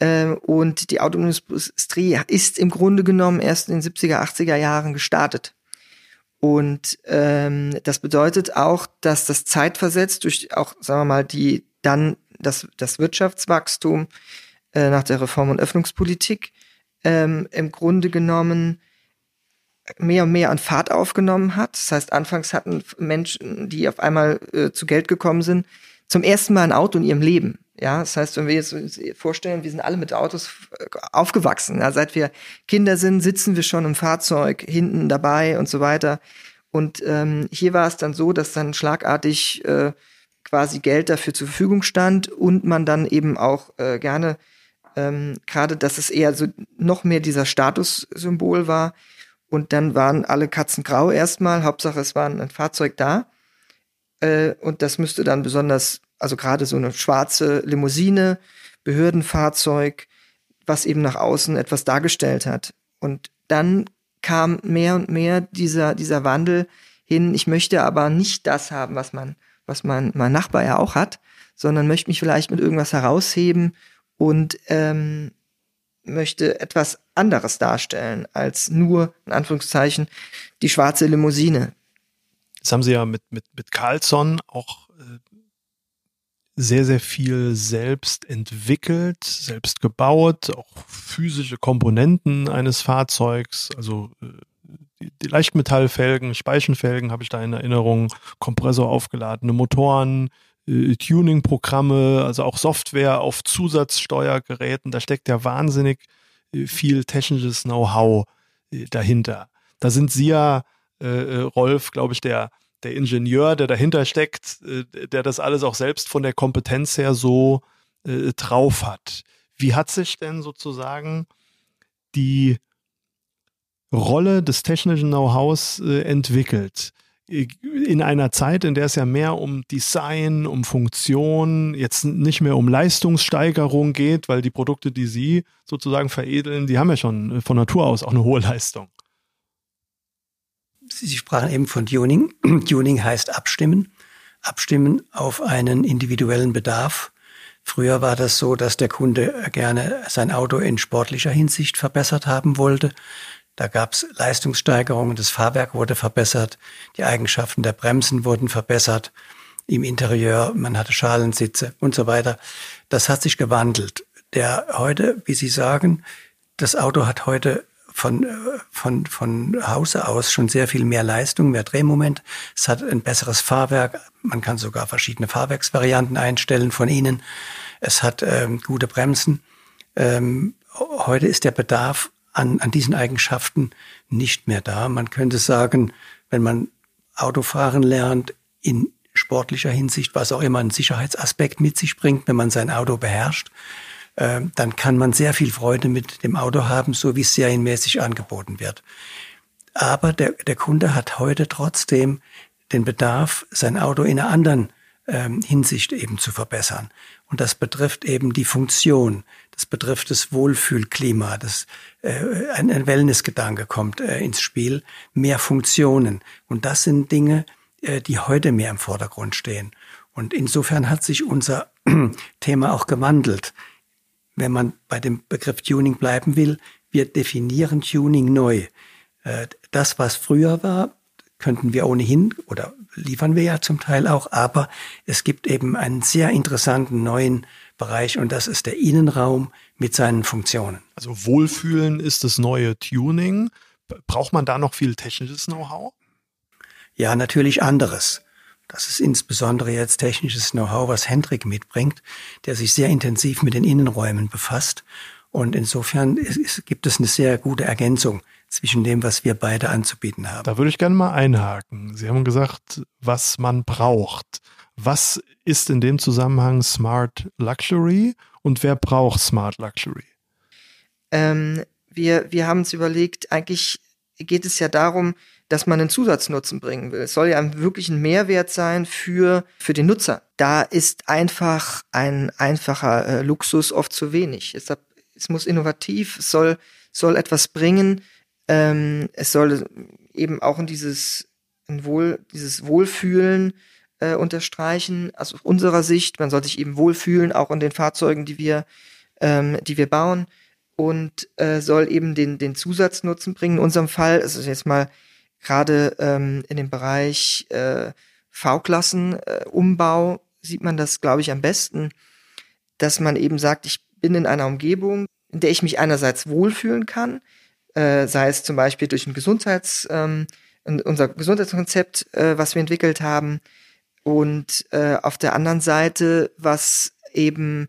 Ähm, 0.00 0.38
und 0.38 0.90
die 0.90 1.00
Autoindustrie 1.00 2.18
ist 2.26 2.58
im 2.58 2.70
Grunde 2.70 3.04
genommen 3.04 3.40
erst 3.40 3.68
in 3.68 3.80
den 3.80 3.82
70er, 3.82 4.20
80er 4.20 4.56
Jahren 4.56 4.92
gestartet. 4.92 5.54
Und 6.40 6.98
ähm, 7.06 7.78
das 7.84 8.00
bedeutet 8.00 8.56
auch, 8.56 8.86
dass 9.00 9.24
das 9.24 9.44
zeitversetzt 9.44 10.24
durch 10.24 10.54
auch, 10.54 10.74
sagen 10.80 11.00
wir 11.00 11.06
mal, 11.06 11.24
die 11.24 11.64
dann 11.80 12.16
das, 12.38 12.68
das 12.76 12.98
Wirtschaftswachstum 12.98 14.08
äh, 14.72 14.90
nach 14.90 15.04
der 15.04 15.20
Reform- 15.20 15.50
und 15.50 15.60
Öffnungspolitik 15.60 16.52
ähm, 17.02 17.48
im 17.50 17.72
Grunde 17.72 18.10
genommen 18.10 18.80
mehr 19.98 20.24
und 20.24 20.32
mehr 20.32 20.50
an 20.50 20.58
Fahrt 20.58 20.90
aufgenommen 20.90 21.56
hat. 21.56 21.74
Das 21.74 21.92
heißt, 21.92 22.12
anfangs 22.12 22.54
hatten 22.54 22.82
Menschen, 22.98 23.68
die 23.68 23.88
auf 23.88 24.00
einmal 24.00 24.40
äh, 24.52 24.70
zu 24.70 24.86
Geld 24.86 25.08
gekommen 25.08 25.42
sind, 25.42 25.66
zum 26.08 26.22
ersten 26.22 26.54
Mal 26.54 26.62
ein 26.62 26.72
Auto 26.72 26.98
in 26.98 27.04
ihrem 27.04 27.20
Leben. 27.20 27.58
Ja, 27.80 27.98
das 28.00 28.16
heißt, 28.16 28.36
wenn 28.36 28.46
wir 28.46 28.54
jetzt 28.54 28.72
uns 28.72 29.00
vorstellen, 29.16 29.64
wir 29.64 29.70
sind 29.70 29.80
alle 29.80 29.96
mit 29.96 30.12
Autos 30.12 30.50
äh, 30.78 30.86
aufgewachsen. 31.12 31.80
Ja, 31.80 31.90
seit 31.92 32.14
wir 32.14 32.30
Kinder 32.68 32.96
sind, 32.96 33.20
sitzen 33.20 33.56
wir 33.56 33.62
schon 33.62 33.84
im 33.84 33.94
Fahrzeug 33.94 34.64
hinten 34.66 35.08
dabei 35.08 35.58
und 35.58 35.68
so 35.68 35.80
weiter. 35.80 36.20
Und 36.70 37.02
ähm, 37.06 37.48
hier 37.52 37.72
war 37.72 37.86
es 37.86 37.96
dann 37.96 38.14
so, 38.14 38.32
dass 38.32 38.52
dann 38.52 38.74
schlagartig 38.74 39.64
äh, 39.64 39.92
quasi 40.44 40.78
Geld 40.78 41.08
dafür 41.08 41.34
zur 41.34 41.48
Verfügung 41.48 41.82
stand 41.82 42.28
und 42.28 42.64
man 42.64 42.86
dann 42.86 43.06
eben 43.06 43.36
auch 43.36 43.70
äh, 43.78 43.98
gerne 43.98 44.36
ähm, 44.96 45.38
gerade, 45.46 45.76
dass 45.76 45.98
es 45.98 46.10
eher 46.10 46.34
so 46.34 46.46
noch 46.76 47.04
mehr 47.04 47.20
dieser 47.20 47.46
Statussymbol 47.46 48.68
war, 48.68 48.94
Und 49.54 49.72
dann 49.72 49.94
waren 49.94 50.24
alle 50.24 50.48
Katzen 50.48 50.82
grau 50.82 51.12
erstmal. 51.12 51.62
Hauptsache, 51.62 52.00
es 52.00 52.16
war 52.16 52.28
ein 52.28 52.50
Fahrzeug 52.50 52.96
da. 52.96 53.26
Äh, 54.18 54.54
und 54.60 54.82
das 54.82 54.98
müsste 54.98 55.22
dann 55.22 55.44
besonders, 55.44 56.00
also 56.18 56.34
gerade 56.34 56.66
so 56.66 56.76
eine 56.76 56.92
schwarze 56.92 57.60
Limousine, 57.60 58.40
Behördenfahrzeug, 58.82 60.08
was 60.66 60.86
eben 60.86 61.02
nach 61.02 61.14
außen 61.14 61.56
etwas 61.56 61.84
dargestellt 61.84 62.46
hat. 62.46 62.74
Und 62.98 63.30
dann 63.46 63.84
kam 64.22 64.58
mehr 64.64 64.96
und 64.96 65.08
mehr 65.08 65.42
dieser, 65.42 65.94
dieser 65.94 66.24
Wandel 66.24 66.66
hin, 67.04 67.32
ich 67.32 67.46
möchte 67.46 67.84
aber 67.84 68.10
nicht 68.10 68.48
das 68.48 68.72
haben, 68.72 68.96
was 68.96 69.12
man, 69.12 69.36
was 69.66 69.84
mein, 69.84 70.10
mein 70.16 70.32
Nachbar 70.32 70.64
ja 70.64 70.78
auch 70.78 70.96
hat, 70.96 71.20
sondern 71.54 71.86
möchte 71.86 72.10
mich 72.10 72.18
vielleicht 72.18 72.50
mit 72.50 72.58
irgendwas 72.58 72.92
herausheben 72.92 73.76
und 74.16 74.58
ähm, 74.66 75.30
möchte 76.04 76.60
etwas 76.60 76.98
anderes 77.14 77.58
darstellen 77.58 78.26
als 78.32 78.70
nur, 78.70 79.14
in 79.26 79.32
Anführungszeichen, 79.32 80.08
die 80.62 80.68
schwarze 80.68 81.06
Limousine. 81.06 81.74
Das 82.60 82.72
haben 82.72 82.82
Sie 82.82 82.92
ja 82.92 83.04
mit, 83.04 83.22
mit, 83.30 83.44
mit 83.56 83.70
Carlson 83.70 84.40
auch 84.46 84.88
äh, 84.98 85.18
sehr, 86.56 86.84
sehr 86.84 87.00
viel 87.00 87.54
selbst 87.54 88.28
entwickelt, 88.28 89.24
selbst 89.24 89.80
gebaut, 89.80 90.50
auch 90.56 90.68
physische 90.86 91.56
Komponenten 91.56 92.48
eines 92.48 92.80
Fahrzeugs, 92.80 93.70
also 93.76 94.10
äh, 94.22 94.26
die, 95.00 95.12
die 95.22 95.28
Leichtmetallfelgen, 95.28 96.34
Speichenfelgen 96.34 97.10
habe 97.10 97.22
ich 97.22 97.28
da 97.28 97.42
in 97.42 97.52
Erinnerung, 97.52 98.12
Kompressor 98.38 98.88
aufgeladene 98.88 99.52
Motoren, 99.52 100.30
äh, 100.66 100.96
Tuning-Programme, 100.96 102.24
also 102.24 102.44
auch 102.44 102.58
Software 102.58 103.20
auf 103.20 103.44
Zusatzsteuergeräten. 103.44 104.90
Da 104.90 105.00
steckt 105.00 105.28
ja 105.28 105.44
wahnsinnig 105.44 106.04
äh, 106.52 106.66
viel 106.66 107.04
technisches 107.04 107.64
Know-how 107.64 108.24
äh, 108.70 108.86
dahinter. 108.90 109.48
Da 109.80 109.90
sind 109.90 110.10
Sie 110.10 110.28
ja, 110.28 110.62
äh, 111.02 111.06
äh 111.06 111.40
Rolf, 111.42 111.90
glaube 111.90 112.14
ich, 112.14 112.20
der, 112.20 112.50
der 112.82 112.94
Ingenieur, 112.94 113.56
der 113.56 113.66
dahinter 113.66 114.04
steckt, 114.04 114.62
äh, 114.62 114.84
der 115.08 115.22
das 115.22 115.40
alles 115.40 115.62
auch 115.62 115.74
selbst 115.74 116.08
von 116.08 116.22
der 116.22 116.32
Kompetenz 116.32 116.98
her 116.98 117.14
so 117.14 117.60
drauf 118.36 118.84
hat. 118.84 119.22
Wie 119.56 119.74
hat 119.74 119.90
sich 119.90 120.18
denn 120.18 120.42
sozusagen 120.42 121.26
die 122.14 122.58
Rolle 123.90 124.42
des 124.42 124.62
technischen 124.62 125.08
Know-hows 125.08 125.80
entwickelt? 125.80 126.92
In 127.28 128.02
einer 128.02 128.30
Zeit, 128.32 128.64
in 128.64 128.74
der 128.74 128.84
es 128.84 128.96
ja 128.96 129.06
mehr 129.06 129.38
um 129.38 129.62
Design, 129.68 130.46
um 130.46 130.64
Funktion, 130.64 131.74
jetzt 131.74 132.04
nicht 132.04 132.40
mehr 132.40 132.56
um 132.56 132.68
Leistungssteigerung 132.68 133.94
geht, 133.94 134.28
weil 134.28 134.42
die 134.42 134.50
Produkte, 134.50 134.92
die 134.92 135.06
Sie 135.06 135.44
sozusagen 135.64 136.10
veredeln, 136.10 136.66
die 136.66 136.78
haben 136.78 136.90
ja 136.90 136.96
schon 136.96 137.40
von 137.40 137.56
Natur 137.56 137.86
aus 137.86 138.02
auch 138.02 138.10
eine 138.10 138.24
hohe 138.24 138.40
Leistung. 138.40 138.88
Sie 140.88 141.08
sprachen 141.08 141.50
eben 141.50 141.66
von 141.66 141.86
Tuning. 141.86 142.32
Tuning 142.68 143.02
heißt 143.02 143.34
abstimmen. 143.34 143.92
Abstimmen 144.42 145.02
auf 145.12 145.40
einen 145.40 145.84
individuellen 145.84 146.52
Bedarf. 146.52 147.12
Früher 147.62 148.02
war 148.02 148.14
das 148.14 148.38
so, 148.38 148.56
dass 148.56 148.76
der 148.76 148.88
Kunde 148.88 149.48
gerne 149.52 150.02
sein 150.08 150.30
Auto 150.30 150.58
in 150.58 150.76
sportlicher 150.76 151.30
Hinsicht 151.30 151.78
verbessert 151.78 152.26
haben 152.26 152.58
wollte. 152.58 152.92
Da 153.56 153.68
gab 153.68 153.92
es 153.92 154.06
Leistungssteigerungen, 154.14 155.16
das 155.16 155.30
Fahrwerk 155.30 155.74
wurde 155.74 155.94
verbessert, 155.94 156.58
die 156.96 157.04
Eigenschaften 157.04 157.62
der 157.62 157.72
Bremsen 157.72 158.24
wurden 158.24 158.48
verbessert, 158.48 159.12
im 159.66 159.82
Interieur, 159.82 160.52
man 160.54 160.76
hatte 160.76 160.92
Schalensitze 160.92 161.74
und 161.80 161.94
so 161.94 162.06
weiter. 162.06 162.38
Das 162.88 163.08
hat 163.08 163.22
sich 163.22 163.38
gewandelt. 163.38 164.04
Der 164.34 164.66
heute, 164.72 165.22
wie 165.24 165.34
Sie 165.34 165.48
sagen, 165.48 166.04
das 166.56 166.76
Auto 166.76 167.06
hat 167.06 167.26
heute 167.26 167.64
von, 167.90 168.26
von, 168.70 169.06
von 169.06 169.56
Hause 169.66 170.08
aus 170.08 170.32
schon 170.32 170.48
sehr 170.48 170.66
viel 170.66 170.84
mehr 170.84 171.04
Leistung, 171.04 171.50
mehr 171.50 171.62
Drehmoment. 171.62 172.22
Es 172.56 172.68
hat 172.68 172.82
ein 172.82 173.02
besseres 173.02 173.40
Fahrwerk. 173.40 174.00
Man 174.22 174.40
kann 174.40 174.58
sogar 174.58 174.86
verschiedene 174.86 175.28
Fahrwerksvarianten 175.28 176.16
einstellen 176.16 176.72
von 176.72 176.88
ihnen. 176.88 177.22
Es 177.80 178.02
hat 178.02 178.22
ähm, 178.22 178.60
gute 178.60 178.88
Bremsen. 178.88 179.42
Ähm, 179.94 180.54
heute 180.76 181.28
ist 181.28 181.44
der 181.44 181.52
Bedarf 181.52 182.10
an, 182.34 182.60
an 182.60 182.70
diesen 182.70 182.94
Eigenschaften 182.94 183.70
nicht 184.10 184.46
mehr 184.46 184.60
da. 184.60 184.88
Man 184.88 185.08
könnte 185.08 185.38
sagen, 185.38 185.92
wenn 186.28 186.42
man 186.42 186.68
Autofahren 187.14 187.82
lernt, 187.82 188.34
in 188.60 188.92
sportlicher 189.14 189.70
Hinsicht, 189.70 190.14
was 190.14 190.32
auch 190.32 190.42
immer 190.42 190.58
ein 190.58 190.70
Sicherheitsaspekt 190.70 191.60
mit 191.60 191.78
sich 191.78 191.96
bringt, 191.96 192.26
wenn 192.26 192.36
man 192.36 192.50
sein 192.50 192.70
Auto 192.70 192.96
beherrscht, 192.96 193.50
äh, 194.16 194.40
dann 194.54 194.76
kann 194.76 194.98
man 194.98 195.12
sehr 195.12 195.32
viel 195.32 195.52
Freude 195.52 195.88
mit 195.88 196.24
dem 196.24 196.36
Auto 196.36 196.68
haben, 196.68 196.94
so 196.94 197.14
wie 197.14 197.20
es 197.20 197.34
serienmäßig 197.34 198.02
angeboten 198.02 198.58
wird. 198.58 198.82
Aber 199.72 200.12
der, 200.12 200.32
der 200.32 200.56
Kunde 200.56 200.94
hat 200.94 201.18
heute 201.18 201.48
trotzdem 201.48 202.20
den 202.72 202.84
Bedarf, 202.84 203.46
sein 203.50 203.78
Auto 203.78 204.02
in 204.02 204.18
einer 204.18 204.30
anderen 204.30 204.72
ähm, 205.06 205.40
Hinsicht 205.42 205.92
eben 205.92 206.18
zu 206.18 206.32
verbessern. 206.32 206.90
Und 207.26 207.40
das 207.40 207.54
betrifft 207.54 208.04
eben 208.04 208.32
die 208.32 208.44
Funktion, 208.44 209.24
das 209.50 209.66
betrifft 209.66 210.10
das 210.10 210.32
Wohlfühlklima, 210.32 211.38
das, 211.38 211.66
äh, 212.02 212.48
ein, 212.54 212.70
ein 212.70 212.86
Wellnessgedanke 212.86 213.66
kommt 213.66 214.00
äh, 214.00 214.20
ins 214.20 214.40
Spiel, 214.40 214.82
mehr 215.12 215.38
Funktionen. 215.38 216.20
Und 216.46 216.64
das 216.64 216.82
sind 216.84 217.12
Dinge, 217.12 217.44
äh, 217.82 218.00
die 218.00 218.18
heute 218.18 218.52
mehr 218.52 218.70
im 218.70 218.78
Vordergrund 218.78 219.34
stehen. 219.34 219.72
Und 220.12 220.32
insofern 220.32 220.88
hat 220.88 221.02
sich 221.02 221.24
unser 221.24 221.70
Thema 222.40 222.72
auch 222.72 222.86
gewandelt. 222.86 223.52
Wenn 224.36 224.52
man 224.52 224.72
bei 224.88 225.00
dem 225.00 225.22
Begriff 225.28 225.62
Tuning 225.62 225.96
bleiben 225.96 226.36
will, 226.36 226.58
wir 226.90 227.04
definieren 227.04 227.80
Tuning 227.80 228.32
neu. 228.32 228.66
Äh, 229.24 229.48
das, 229.70 229.98
was 229.98 230.16
früher 230.16 230.62
war, 230.62 230.96
könnten 231.38 231.72
wir 231.72 231.86
ohnehin 231.86 232.34
oder 232.46 232.74
liefern 232.94 233.36
wir 233.36 233.42
ja 233.42 233.60
zum 233.60 233.80
Teil 233.80 234.06
auch, 234.06 234.32
aber 234.32 234.68
es 235.06 235.24
gibt 235.24 235.46
eben 235.46 235.76
einen 235.76 236.02
sehr 236.02 236.30
interessanten 236.30 237.02
neuen 237.02 237.46
Bereich 237.76 238.18
und 238.18 238.32
das 238.32 238.46
ist 238.46 238.66
der 238.66 238.78
Innenraum 238.78 239.52
mit 239.76 239.94
seinen 239.94 240.24
Funktionen. 240.24 240.82
Also 240.94 241.26
Wohlfühlen 241.26 242.00
ist 242.00 242.24
das 242.24 242.38
neue 242.38 242.78
Tuning. 242.78 243.50
Braucht 244.06 244.32
man 244.32 244.44
da 244.44 244.58
noch 244.58 244.74
viel 244.74 244.94
technisches 244.94 245.46
Know-how? 245.46 245.92
Ja, 246.94 247.16
natürlich 247.16 247.62
anderes. 247.62 248.22
Das 248.68 248.88
ist 248.88 249.00
insbesondere 249.00 249.72
jetzt 249.72 249.98
technisches 249.98 250.52
Know-how, 250.52 250.88
was 250.88 251.08
Hendrik 251.08 251.44
mitbringt, 251.44 252.02
der 252.46 252.54
sich 252.54 252.72
sehr 252.72 252.88
intensiv 252.88 253.42
mit 253.42 253.54
den 253.54 253.64
Innenräumen 253.64 254.28
befasst. 254.28 254.84
Und 255.30 255.56
insofern 255.56 256.16
gibt 256.64 256.86
es 256.86 256.98
eine 256.98 257.08
sehr 257.08 257.38
gute 257.38 257.64
Ergänzung 257.64 258.22
zwischen 258.54 258.84
dem, 258.84 259.02
was 259.02 259.24
wir 259.24 259.34
beide 259.34 259.68
anzubieten 259.68 260.30
haben. 260.30 260.44
Da 260.44 260.56
würde 260.56 260.68
ich 260.68 260.78
gerne 260.78 260.94
mal 260.94 261.12
einhaken. 261.12 261.96
Sie 261.96 262.08
haben 262.08 262.24
gesagt, 262.24 262.82
was 263.00 263.38
man 263.38 263.64
braucht. 263.64 264.38
Was 264.76 265.20
ist 265.44 265.70
in 265.70 265.80
dem 265.80 265.98
Zusammenhang 265.98 266.62
Smart 266.62 267.28
Luxury 267.36 268.14
und 268.42 268.62
wer 268.62 268.76
braucht 268.76 269.20
Smart 269.20 269.58
Luxury? 269.58 270.04
Ähm, 271.10 271.64
wir, 271.90 272.30
wir 272.30 272.46
haben 272.46 272.60
uns 272.60 272.72
überlegt, 272.72 273.32
eigentlich 273.32 273.80
geht 274.18 274.44
es 274.44 274.60
ja 274.60 274.68
darum, 274.68 275.14
dass 275.48 275.66
man 275.66 275.80
einen 275.80 275.90
Zusatznutzen 275.90 276.60
bringen 276.60 276.92
will. 276.92 277.00
Es 277.00 277.14
soll 277.14 277.28
ja 277.28 277.58
wirklich 277.58 277.88
ein 277.88 278.00
Mehrwert 278.00 278.50
sein 278.50 278.86
für, 278.86 279.44
für 279.58 279.72
den 279.72 279.86
Nutzer. 279.86 280.22
Da 280.36 280.62
ist 280.62 281.08
einfach 281.08 281.82
ein 281.90 282.30
einfacher 282.38 283.06
äh, 283.06 283.22
Luxus 283.22 283.72
oft 283.72 283.92
zu 283.92 284.12
wenig. 284.12 284.52
Deshalb, 284.54 284.80
es 285.14 285.28
muss 285.28 285.46
innovativ, 285.46 286.18
es 286.18 286.30
soll, 286.30 286.56
soll 286.92 287.16
etwas 287.16 287.48
bringen, 287.48 288.00
ähm, 288.48 289.08
es 289.12 289.32
soll 289.32 289.64
eben 290.12 290.42
auch 290.42 290.58
in 290.58 290.66
dieses, 290.66 291.28
in 291.68 291.84
Wohl, 291.84 292.20
dieses 292.32 292.66
Wohlfühlen 292.66 293.54
äh, 294.00 294.14
unterstreichen, 294.14 295.10
also 295.14 295.36
aus 295.36 295.42
unserer 295.42 295.82
Sicht. 295.82 296.20
Man 296.20 296.30
soll 296.30 296.42
sich 296.42 296.58
eben 296.58 296.76
wohlfühlen, 296.76 297.32
auch 297.32 297.50
in 297.50 297.60
den 297.60 297.72
Fahrzeugen, 297.72 298.24
die 298.24 298.38
wir, 298.38 298.66
ähm, 299.20 299.58
die 299.62 299.76
wir 299.76 299.88
bauen 299.88 300.26
und 300.76 301.28
äh, 301.36 301.60
soll 301.60 301.90
eben 301.90 302.14
den, 302.14 302.38
den 302.38 302.54
Zusatznutzen 302.54 303.34
bringen. 303.34 303.58
In 303.58 303.64
unserem 303.64 303.88
Fall, 303.88 304.20
also 304.22 304.40
jetzt 304.42 304.66
mal 304.66 304.90
gerade 305.40 305.96
ähm, 305.98 306.42
in 306.48 306.56
dem 306.56 306.70
Bereich 306.70 307.46
äh, 307.50 307.92
V-Klassen, 308.30 309.14
äh, 309.26 309.44
Umbau, 309.50 310.20
sieht 310.42 310.62
man 310.62 310.76
das, 310.76 311.00
glaube 311.00 311.20
ich, 311.20 311.30
am 311.30 311.40
besten, 311.40 311.90
dass 312.78 313.00
man 313.00 313.16
eben 313.16 313.38
sagt, 313.38 313.66
ich 313.66 313.78
bin 314.00 314.14
in 314.14 314.26
einer 314.26 314.46
Umgebung, 314.46 315.06
in 315.32 315.40
der 315.40 315.50
ich 315.50 315.62
mich 315.62 315.78
einerseits 315.78 316.26
wohlfühlen 316.26 316.86
kann, 316.86 317.20
äh, 317.74 318.06
sei 318.06 318.28
es 318.28 318.42
zum 318.42 318.56
Beispiel 318.56 318.88
durch 318.88 319.06
ein 319.06 319.14
Gesundheits, 319.14 319.86
ähm, 319.90 320.26
unser 320.64 321.08
Gesundheitskonzept, 321.08 322.14
äh, 322.14 322.38
was 322.38 322.54
wir 322.54 322.60
entwickelt 322.60 323.00
haben, 323.00 323.40
und 324.02 324.66
äh, 324.70 324.96
auf 325.02 325.18
der 325.18 325.34
anderen 325.34 325.60
Seite, 325.60 326.30
was 326.36 326.92
eben 327.12 327.68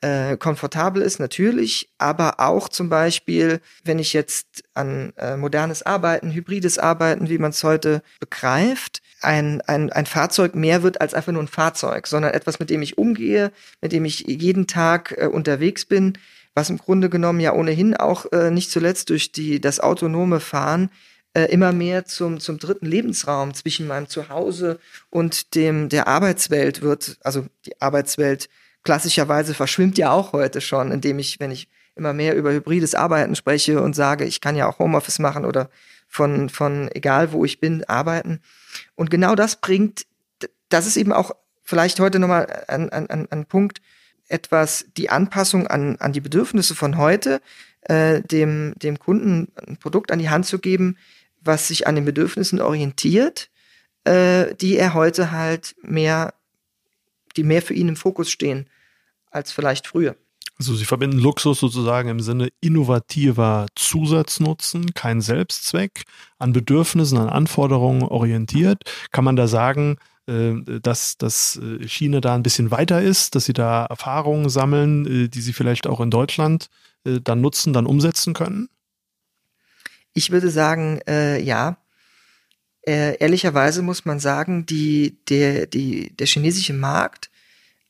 äh, 0.00 0.36
komfortabel 0.36 1.00
ist, 1.00 1.18
natürlich, 1.20 1.88
aber 1.96 2.40
auch 2.40 2.68
zum 2.68 2.88
Beispiel, 2.88 3.60
wenn 3.84 3.98
ich 3.98 4.12
jetzt 4.12 4.64
an 4.74 5.12
äh, 5.16 5.36
modernes 5.36 5.84
Arbeiten, 5.84 6.32
hybrides 6.32 6.78
Arbeiten, 6.78 7.28
wie 7.28 7.38
man 7.38 7.50
es 7.50 7.64
heute 7.64 8.02
begreift, 8.20 9.00
ein, 9.22 9.62
ein, 9.62 9.90
ein 9.92 10.06
Fahrzeug 10.06 10.54
mehr 10.54 10.82
wird 10.82 11.00
als 11.00 11.14
einfach 11.14 11.32
nur 11.32 11.42
ein 11.42 11.48
Fahrzeug, 11.48 12.06
sondern 12.06 12.34
etwas, 12.34 12.58
mit 12.58 12.68
dem 12.68 12.82
ich 12.82 12.98
umgehe, 12.98 13.52
mit 13.80 13.92
dem 13.92 14.04
ich 14.04 14.20
jeden 14.26 14.66
Tag 14.66 15.14
äh, 15.16 15.26
unterwegs 15.26 15.86
bin, 15.86 16.18
was 16.56 16.70
im 16.70 16.78
Grunde 16.78 17.10
genommen 17.10 17.38
ja 17.38 17.52
ohnehin 17.52 17.94
auch 17.94 18.32
äh, 18.32 18.50
nicht 18.50 18.70
zuletzt 18.70 19.10
durch 19.10 19.30
die, 19.30 19.60
das 19.60 19.78
autonome 19.78 20.40
Fahren 20.40 20.90
äh, 21.34 21.44
immer 21.52 21.72
mehr 21.72 22.06
zum, 22.06 22.40
zum 22.40 22.58
dritten 22.58 22.86
Lebensraum 22.86 23.52
zwischen 23.52 23.86
meinem 23.86 24.08
Zuhause 24.08 24.80
und 25.10 25.54
dem, 25.54 25.90
der 25.90 26.08
Arbeitswelt 26.08 26.80
wird, 26.80 27.18
also 27.22 27.44
die 27.66 27.78
Arbeitswelt 27.82 28.48
klassischerweise 28.84 29.52
verschwimmt 29.52 29.98
ja 29.98 30.10
auch 30.12 30.32
heute 30.32 30.62
schon, 30.62 30.92
indem 30.92 31.18
ich, 31.18 31.38
wenn 31.40 31.50
ich 31.50 31.68
immer 31.94 32.14
mehr 32.14 32.34
über 32.34 32.52
hybrides 32.52 32.94
Arbeiten 32.94 33.36
spreche 33.36 33.82
und 33.82 33.94
sage, 33.94 34.24
ich 34.24 34.40
kann 34.40 34.56
ja 34.56 34.66
auch 34.66 34.78
Homeoffice 34.78 35.18
machen 35.18 35.44
oder 35.44 35.68
von, 36.08 36.48
von 36.48 36.88
egal 36.94 37.32
wo 37.32 37.44
ich 37.44 37.60
bin, 37.60 37.84
arbeiten. 37.84 38.40
Und 38.94 39.10
genau 39.10 39.34
das 39.34 39.56
bringt, 39.56 40.06
das 40.70 40.86
ist 40.86 40.96
eben 40.96 41.12
auch 41.12 41.32
vielleicht 41.64 42.00
heute 42.00 42.18
nochmal 42.18 42.64
ein, 42.68 42.88
ein, 42.88 43.30
ein 43.30 43.44
Punkt, 43.44 43.82
etwas 44.28 44.86
die 44.96 45.10
Anpassung 45.10 45.66
an, 45.66 45.96
an 45.96 46.12
die 46.12 46.20
Bedürfnisse 46.20 46.74
von 46.74 46.96
heute, 46.96 47.40
äh, 47.82 48.22
dem, 48.22 48.74
dem 48.76 48.98
Kunden 48.98 49.48
ein 49.66 49.76
Produkt 49.76 50.10
an 50.10 50.18
die 50.18 50.30
Hand 50.30 50.46
zu 50.46 50.58
geben, 50.58 50.96
was 51.40 51.68
sich 51.68 51.86
an 51.86 51.94
den 51.94 52.04
Bedürfnissen 52.04 52.60
orientiert, 52.60 53.50
äh, 54.04 54.54
die 54.56 54.76
er 54.76 54.94
heute 54.94 55.30
halt 55.30 55.76
mehr, 55.82 56.34
die 57.36 57.44
mehr 57.44 57.62
für 57.62 57.74
ihn 57.74 57.88
im 57.88 57.96
Fokus 57.96 58.30
stehen 58.30 58.68
als 59.30 59.52
vielleicht 59.52 59.86
früher. 59.86 60.16
Also 60.58 60.74
Sie 60.74 60.86
verbinden 60.86 61.18
Luxus 61.18 61.60
sozusagen 61.60 62.08
im 62.08 62.20
Sinne 62.20 62.48
innovativer 62.60 63.66
Zusatznutzen, 63.74 64.94
kein 64.94 65.20
Selbstzweck, 65.20 66.04
an 66.38 66.54
Bedürfnissen, 66.54 67.18
an 67.18 67.28
Anforderungen 67.28 68.02
orientiert. 68.02 68.82
Kann 69.12 69.24
man 69.24 69.36
da 69.36 69.48
sagen, 69.48 69.98
dass, 70.26 71.18
dass 71.18 71.56
äh, 71.56 71.86
China 71.86 72.20
da 72.20 72.34
ein 72.34 72.42
bisschen 72.42 72.70
weiter 72.70 73.00
ist, 73.00 73.34
dass 73.34 73.44
Sie 73.44 73.52
da 73.52 73.86
Erfahrungen 73.86 74.48
sammeln, 74.48 75.24
äh, 75.24 75.28
die 75.28 75.40
Sie 75.40 75.52
vielleicht 75.52 75.86
auch 75.86 76.00
in 76.00 76.10
Deutschland 76.10 76.68
dann 77.04 77.40
nutzen, 77.40 77.72
dann 77.72 77.86
umsetzen 77.86 78.34
können? 78.34 78.68
Ich 80.12 80.32
würde 80.32 80.50
sagen, 80.50 81.00
äh, 81.06 81.40
ja. 81.40 81.76
Äh, 82.82 83.18
ehrlicherweise 83.18 83.82
muss 83.82 84.04
man 84.04 84.18
sagen, 84.18 84.66
die, 84.66 85.16
der, 85.28 85.66
die, 85.66 86.10
der 86.16 86.26
chinesische 86.26 86.72
Markt 86.72 87.30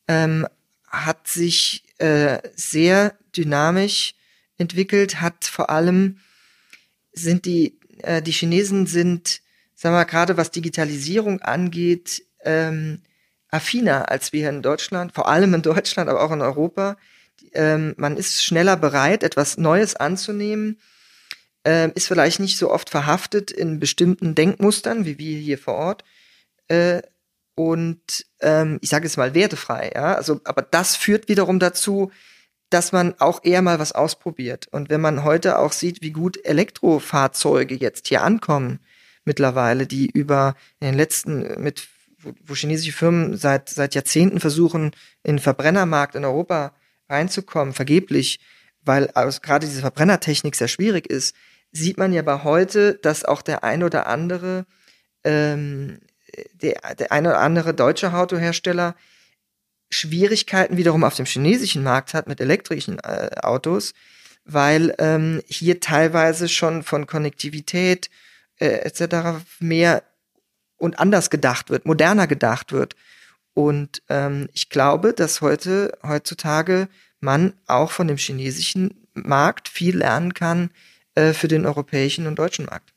ähm, 0.07 0.45
hat 0.87 1.27
sich 1.27 1.83
äh, 1.99 2.39
sehr 2.55 3.15
dynamisch 3.35 4.13
entwickelt, 4.57 5.21
hat 5.21 5.45
vor 5.45 5.69
allem 5.69 6.17
sind 7.13 7.45
die, 7.45 7.79
äh, 7.99 8.21
die 8.21 8.31
Chinesen 8.31 8.87
sind, 8.87 9.41
sagen 9.73 9.93
wir 9.93 9.99
mal, 9.99 10.03
gerade 10.03 10.37
was 10.37 10.51
Digitalisierung 10.51 11.41
angeht, 11.41 12.23
ähm, 12.47 13.01
affiner 13.49 14.09
als 14.09 14.33
wir 14.33 14.49
in 14.49 14.61
Deutschland, 14.61 15.13
vor 15.13 15.27
allem 15.27 15.53
in 15.53 15.61
Deutschland, 15.61 16.09
aber 16.09 16.23
auch 16.23 16.31
in 16.31 16.41
Europa. 16.41 16.97
Ähm, 17.53 17.93
man 17.97 18.17
ist 18.17 18.43
schneller 18.43 18.77
bereit, 18.77 19.23
etwas 19.23 19.57
Neues 19.57 19.95
anzunehmen, 19.95 20.79
ähm, 21.63 21.91
ist 21.95 22.07
vielleicht 22.07 22.39
nicht 22.39 22.57
so 22.57 22.71
oft 22.71 22.89
verhaftet 22.89 23.51
in 23.51 23.79
bestimmten 23.79 24.35
Denkmustern, 24.35 25.05
wie 25.05 25.17
wir 25.17 25.37
hier 25.37 25.57
vor 25.57 25.75
Ort. 25.75 26.03
Äh, 26.67 27.01
und 27.55 28.25
ähm, 28.41 28.79
ich 28.81 28.89
sage 28.89 29.07
es 29.07 29.17
mal 29.17 29.33
wertefrei, 29.33 29.91
ja. 29.93 30.15
Also, 30.15 30.41
aber 30.43 30.61
das 30.61 30.95
führt 30.95 31.27
wiederum 31.27 31.59
dazu, 31.59 32.11
dass 32.69 32.91
man 32.91 33.15
auch 33.19 33.43
eher 33.43 33.61
mal 33.61 33.79
was 33.79 33.93
ausprobiert. 33.93 34.67
Und 34.71 34.89
wenn 34.89 35.01
man 35.01 35.23
heute 35.23 35.57
auch 35.59 35.71
sieht, 35.71 36.01
wie 36.01 36.11
gut 36.11 36.37
Elektrofahrzeuge 36.45 37.75
jetzt 37.75 38.07
hier 38.07 38.23
ankommen, 38.23 38.79
mittlerweile, 39.23 39.87
die 39.87 40.09
über 40.09 40.55
in 40.79 40.87
den 40.87 40.95
letzten 40.95 41.61
mit 41.61 41.87
wo, 42.19 42.33
wo 42.45 42.55
chinesische 42.55 42.91
Firmen 42.91 43.37
seit 43.37 43.69
seit 43.69 43.95
Jahrzehnten 43.95 44.39
versuchen, 44.39 44.91
in 45.23 45.35
den 45.35 45.39
Verbrennermarkt 45.39 46.15
in 46.15 46.25
Europa 46.25 46.73
reinzukommen, 47.09 47.73
vergeblich, 47.73 48.39
weil 48.81 49.07
also 49.11 49.39
gerade 49.41 49.65
diese 49.65 49.81
Verbrennertechnik 49.81 50.55
sehr 50.55 50.67
schwierig 50.67 51.07
ist, 51.07 51.35
sieht 51.71 51.97
man 51.97 52.13
ja 52.13 52.21
bei 52.21 52.43
heute, 52.43 52.95
dass 52.95 53.25
auch 53.25 53.41
der 53.41 53.63
ein 53.63 53.83
oder 53.83 54.07
andere 54.07 54.65
ähm, 55.23 55.99
der, 56.53 56.95
der 56.95 57.11
eine 57.11 57.29
oder 57.29 57.39
andere 57.39 57.73
deutsche 57.73 58.13
Autohersteller 58.13 58.95
Schwierigkeiten 59.89 60.77
wiederum 60.77 61.03
auf 61.03 61.15
dem 61.15 61.25
chinesischen 61.25 61.83
Markt 61.83 62.13
hat 62.13 62.27
mit 62.27 62.41
elektrischen 62.41 62.99
äh, 62.99 63.29
Autos, 63.41 63.93
weil 64.43 64.93
ähm, 64.99 65.41
hier 65.47 65.79
teilweise 65.79 66.49
schon 66.49 66.83
von 66.83 67.07
Konnektivität 67.07 68.09
äh, 68.59 68.67
etc. 68.67 69.45
mehr 69.59 70.03
und 70.77 70.99
anders 70.99 71.29
gedacht 71.29 71.69
wird, 71.69 71.85
moderner 71.85 72.27
gedacht 72.27 72.71
wird. 72.71 72.95
Und 73.53 74.03
ähm, 74.09 74.47
ich 74.53 74.69
glaube, 74.69 75.13
dass 75.13 75.41
heute 75.41 75.97
heutzutage 76.03 76.87
man 77.19 77.53
auch 77.65 77.91
von 77.91 78.07
dem 78.07 78.17
chinesischen 78.17 79.07
Markt 79.13 79.67
viel 79.67 79.97
lernen 79.97 80.33
kann 80.33 80.69
äh, 81.15 81.33
für 81.33 81.47
den 81.47 81.65
europäischen 81.65 82.27
und 82.27 82.37
deutschen 82.37 82.65
Markt. 82.65 82.93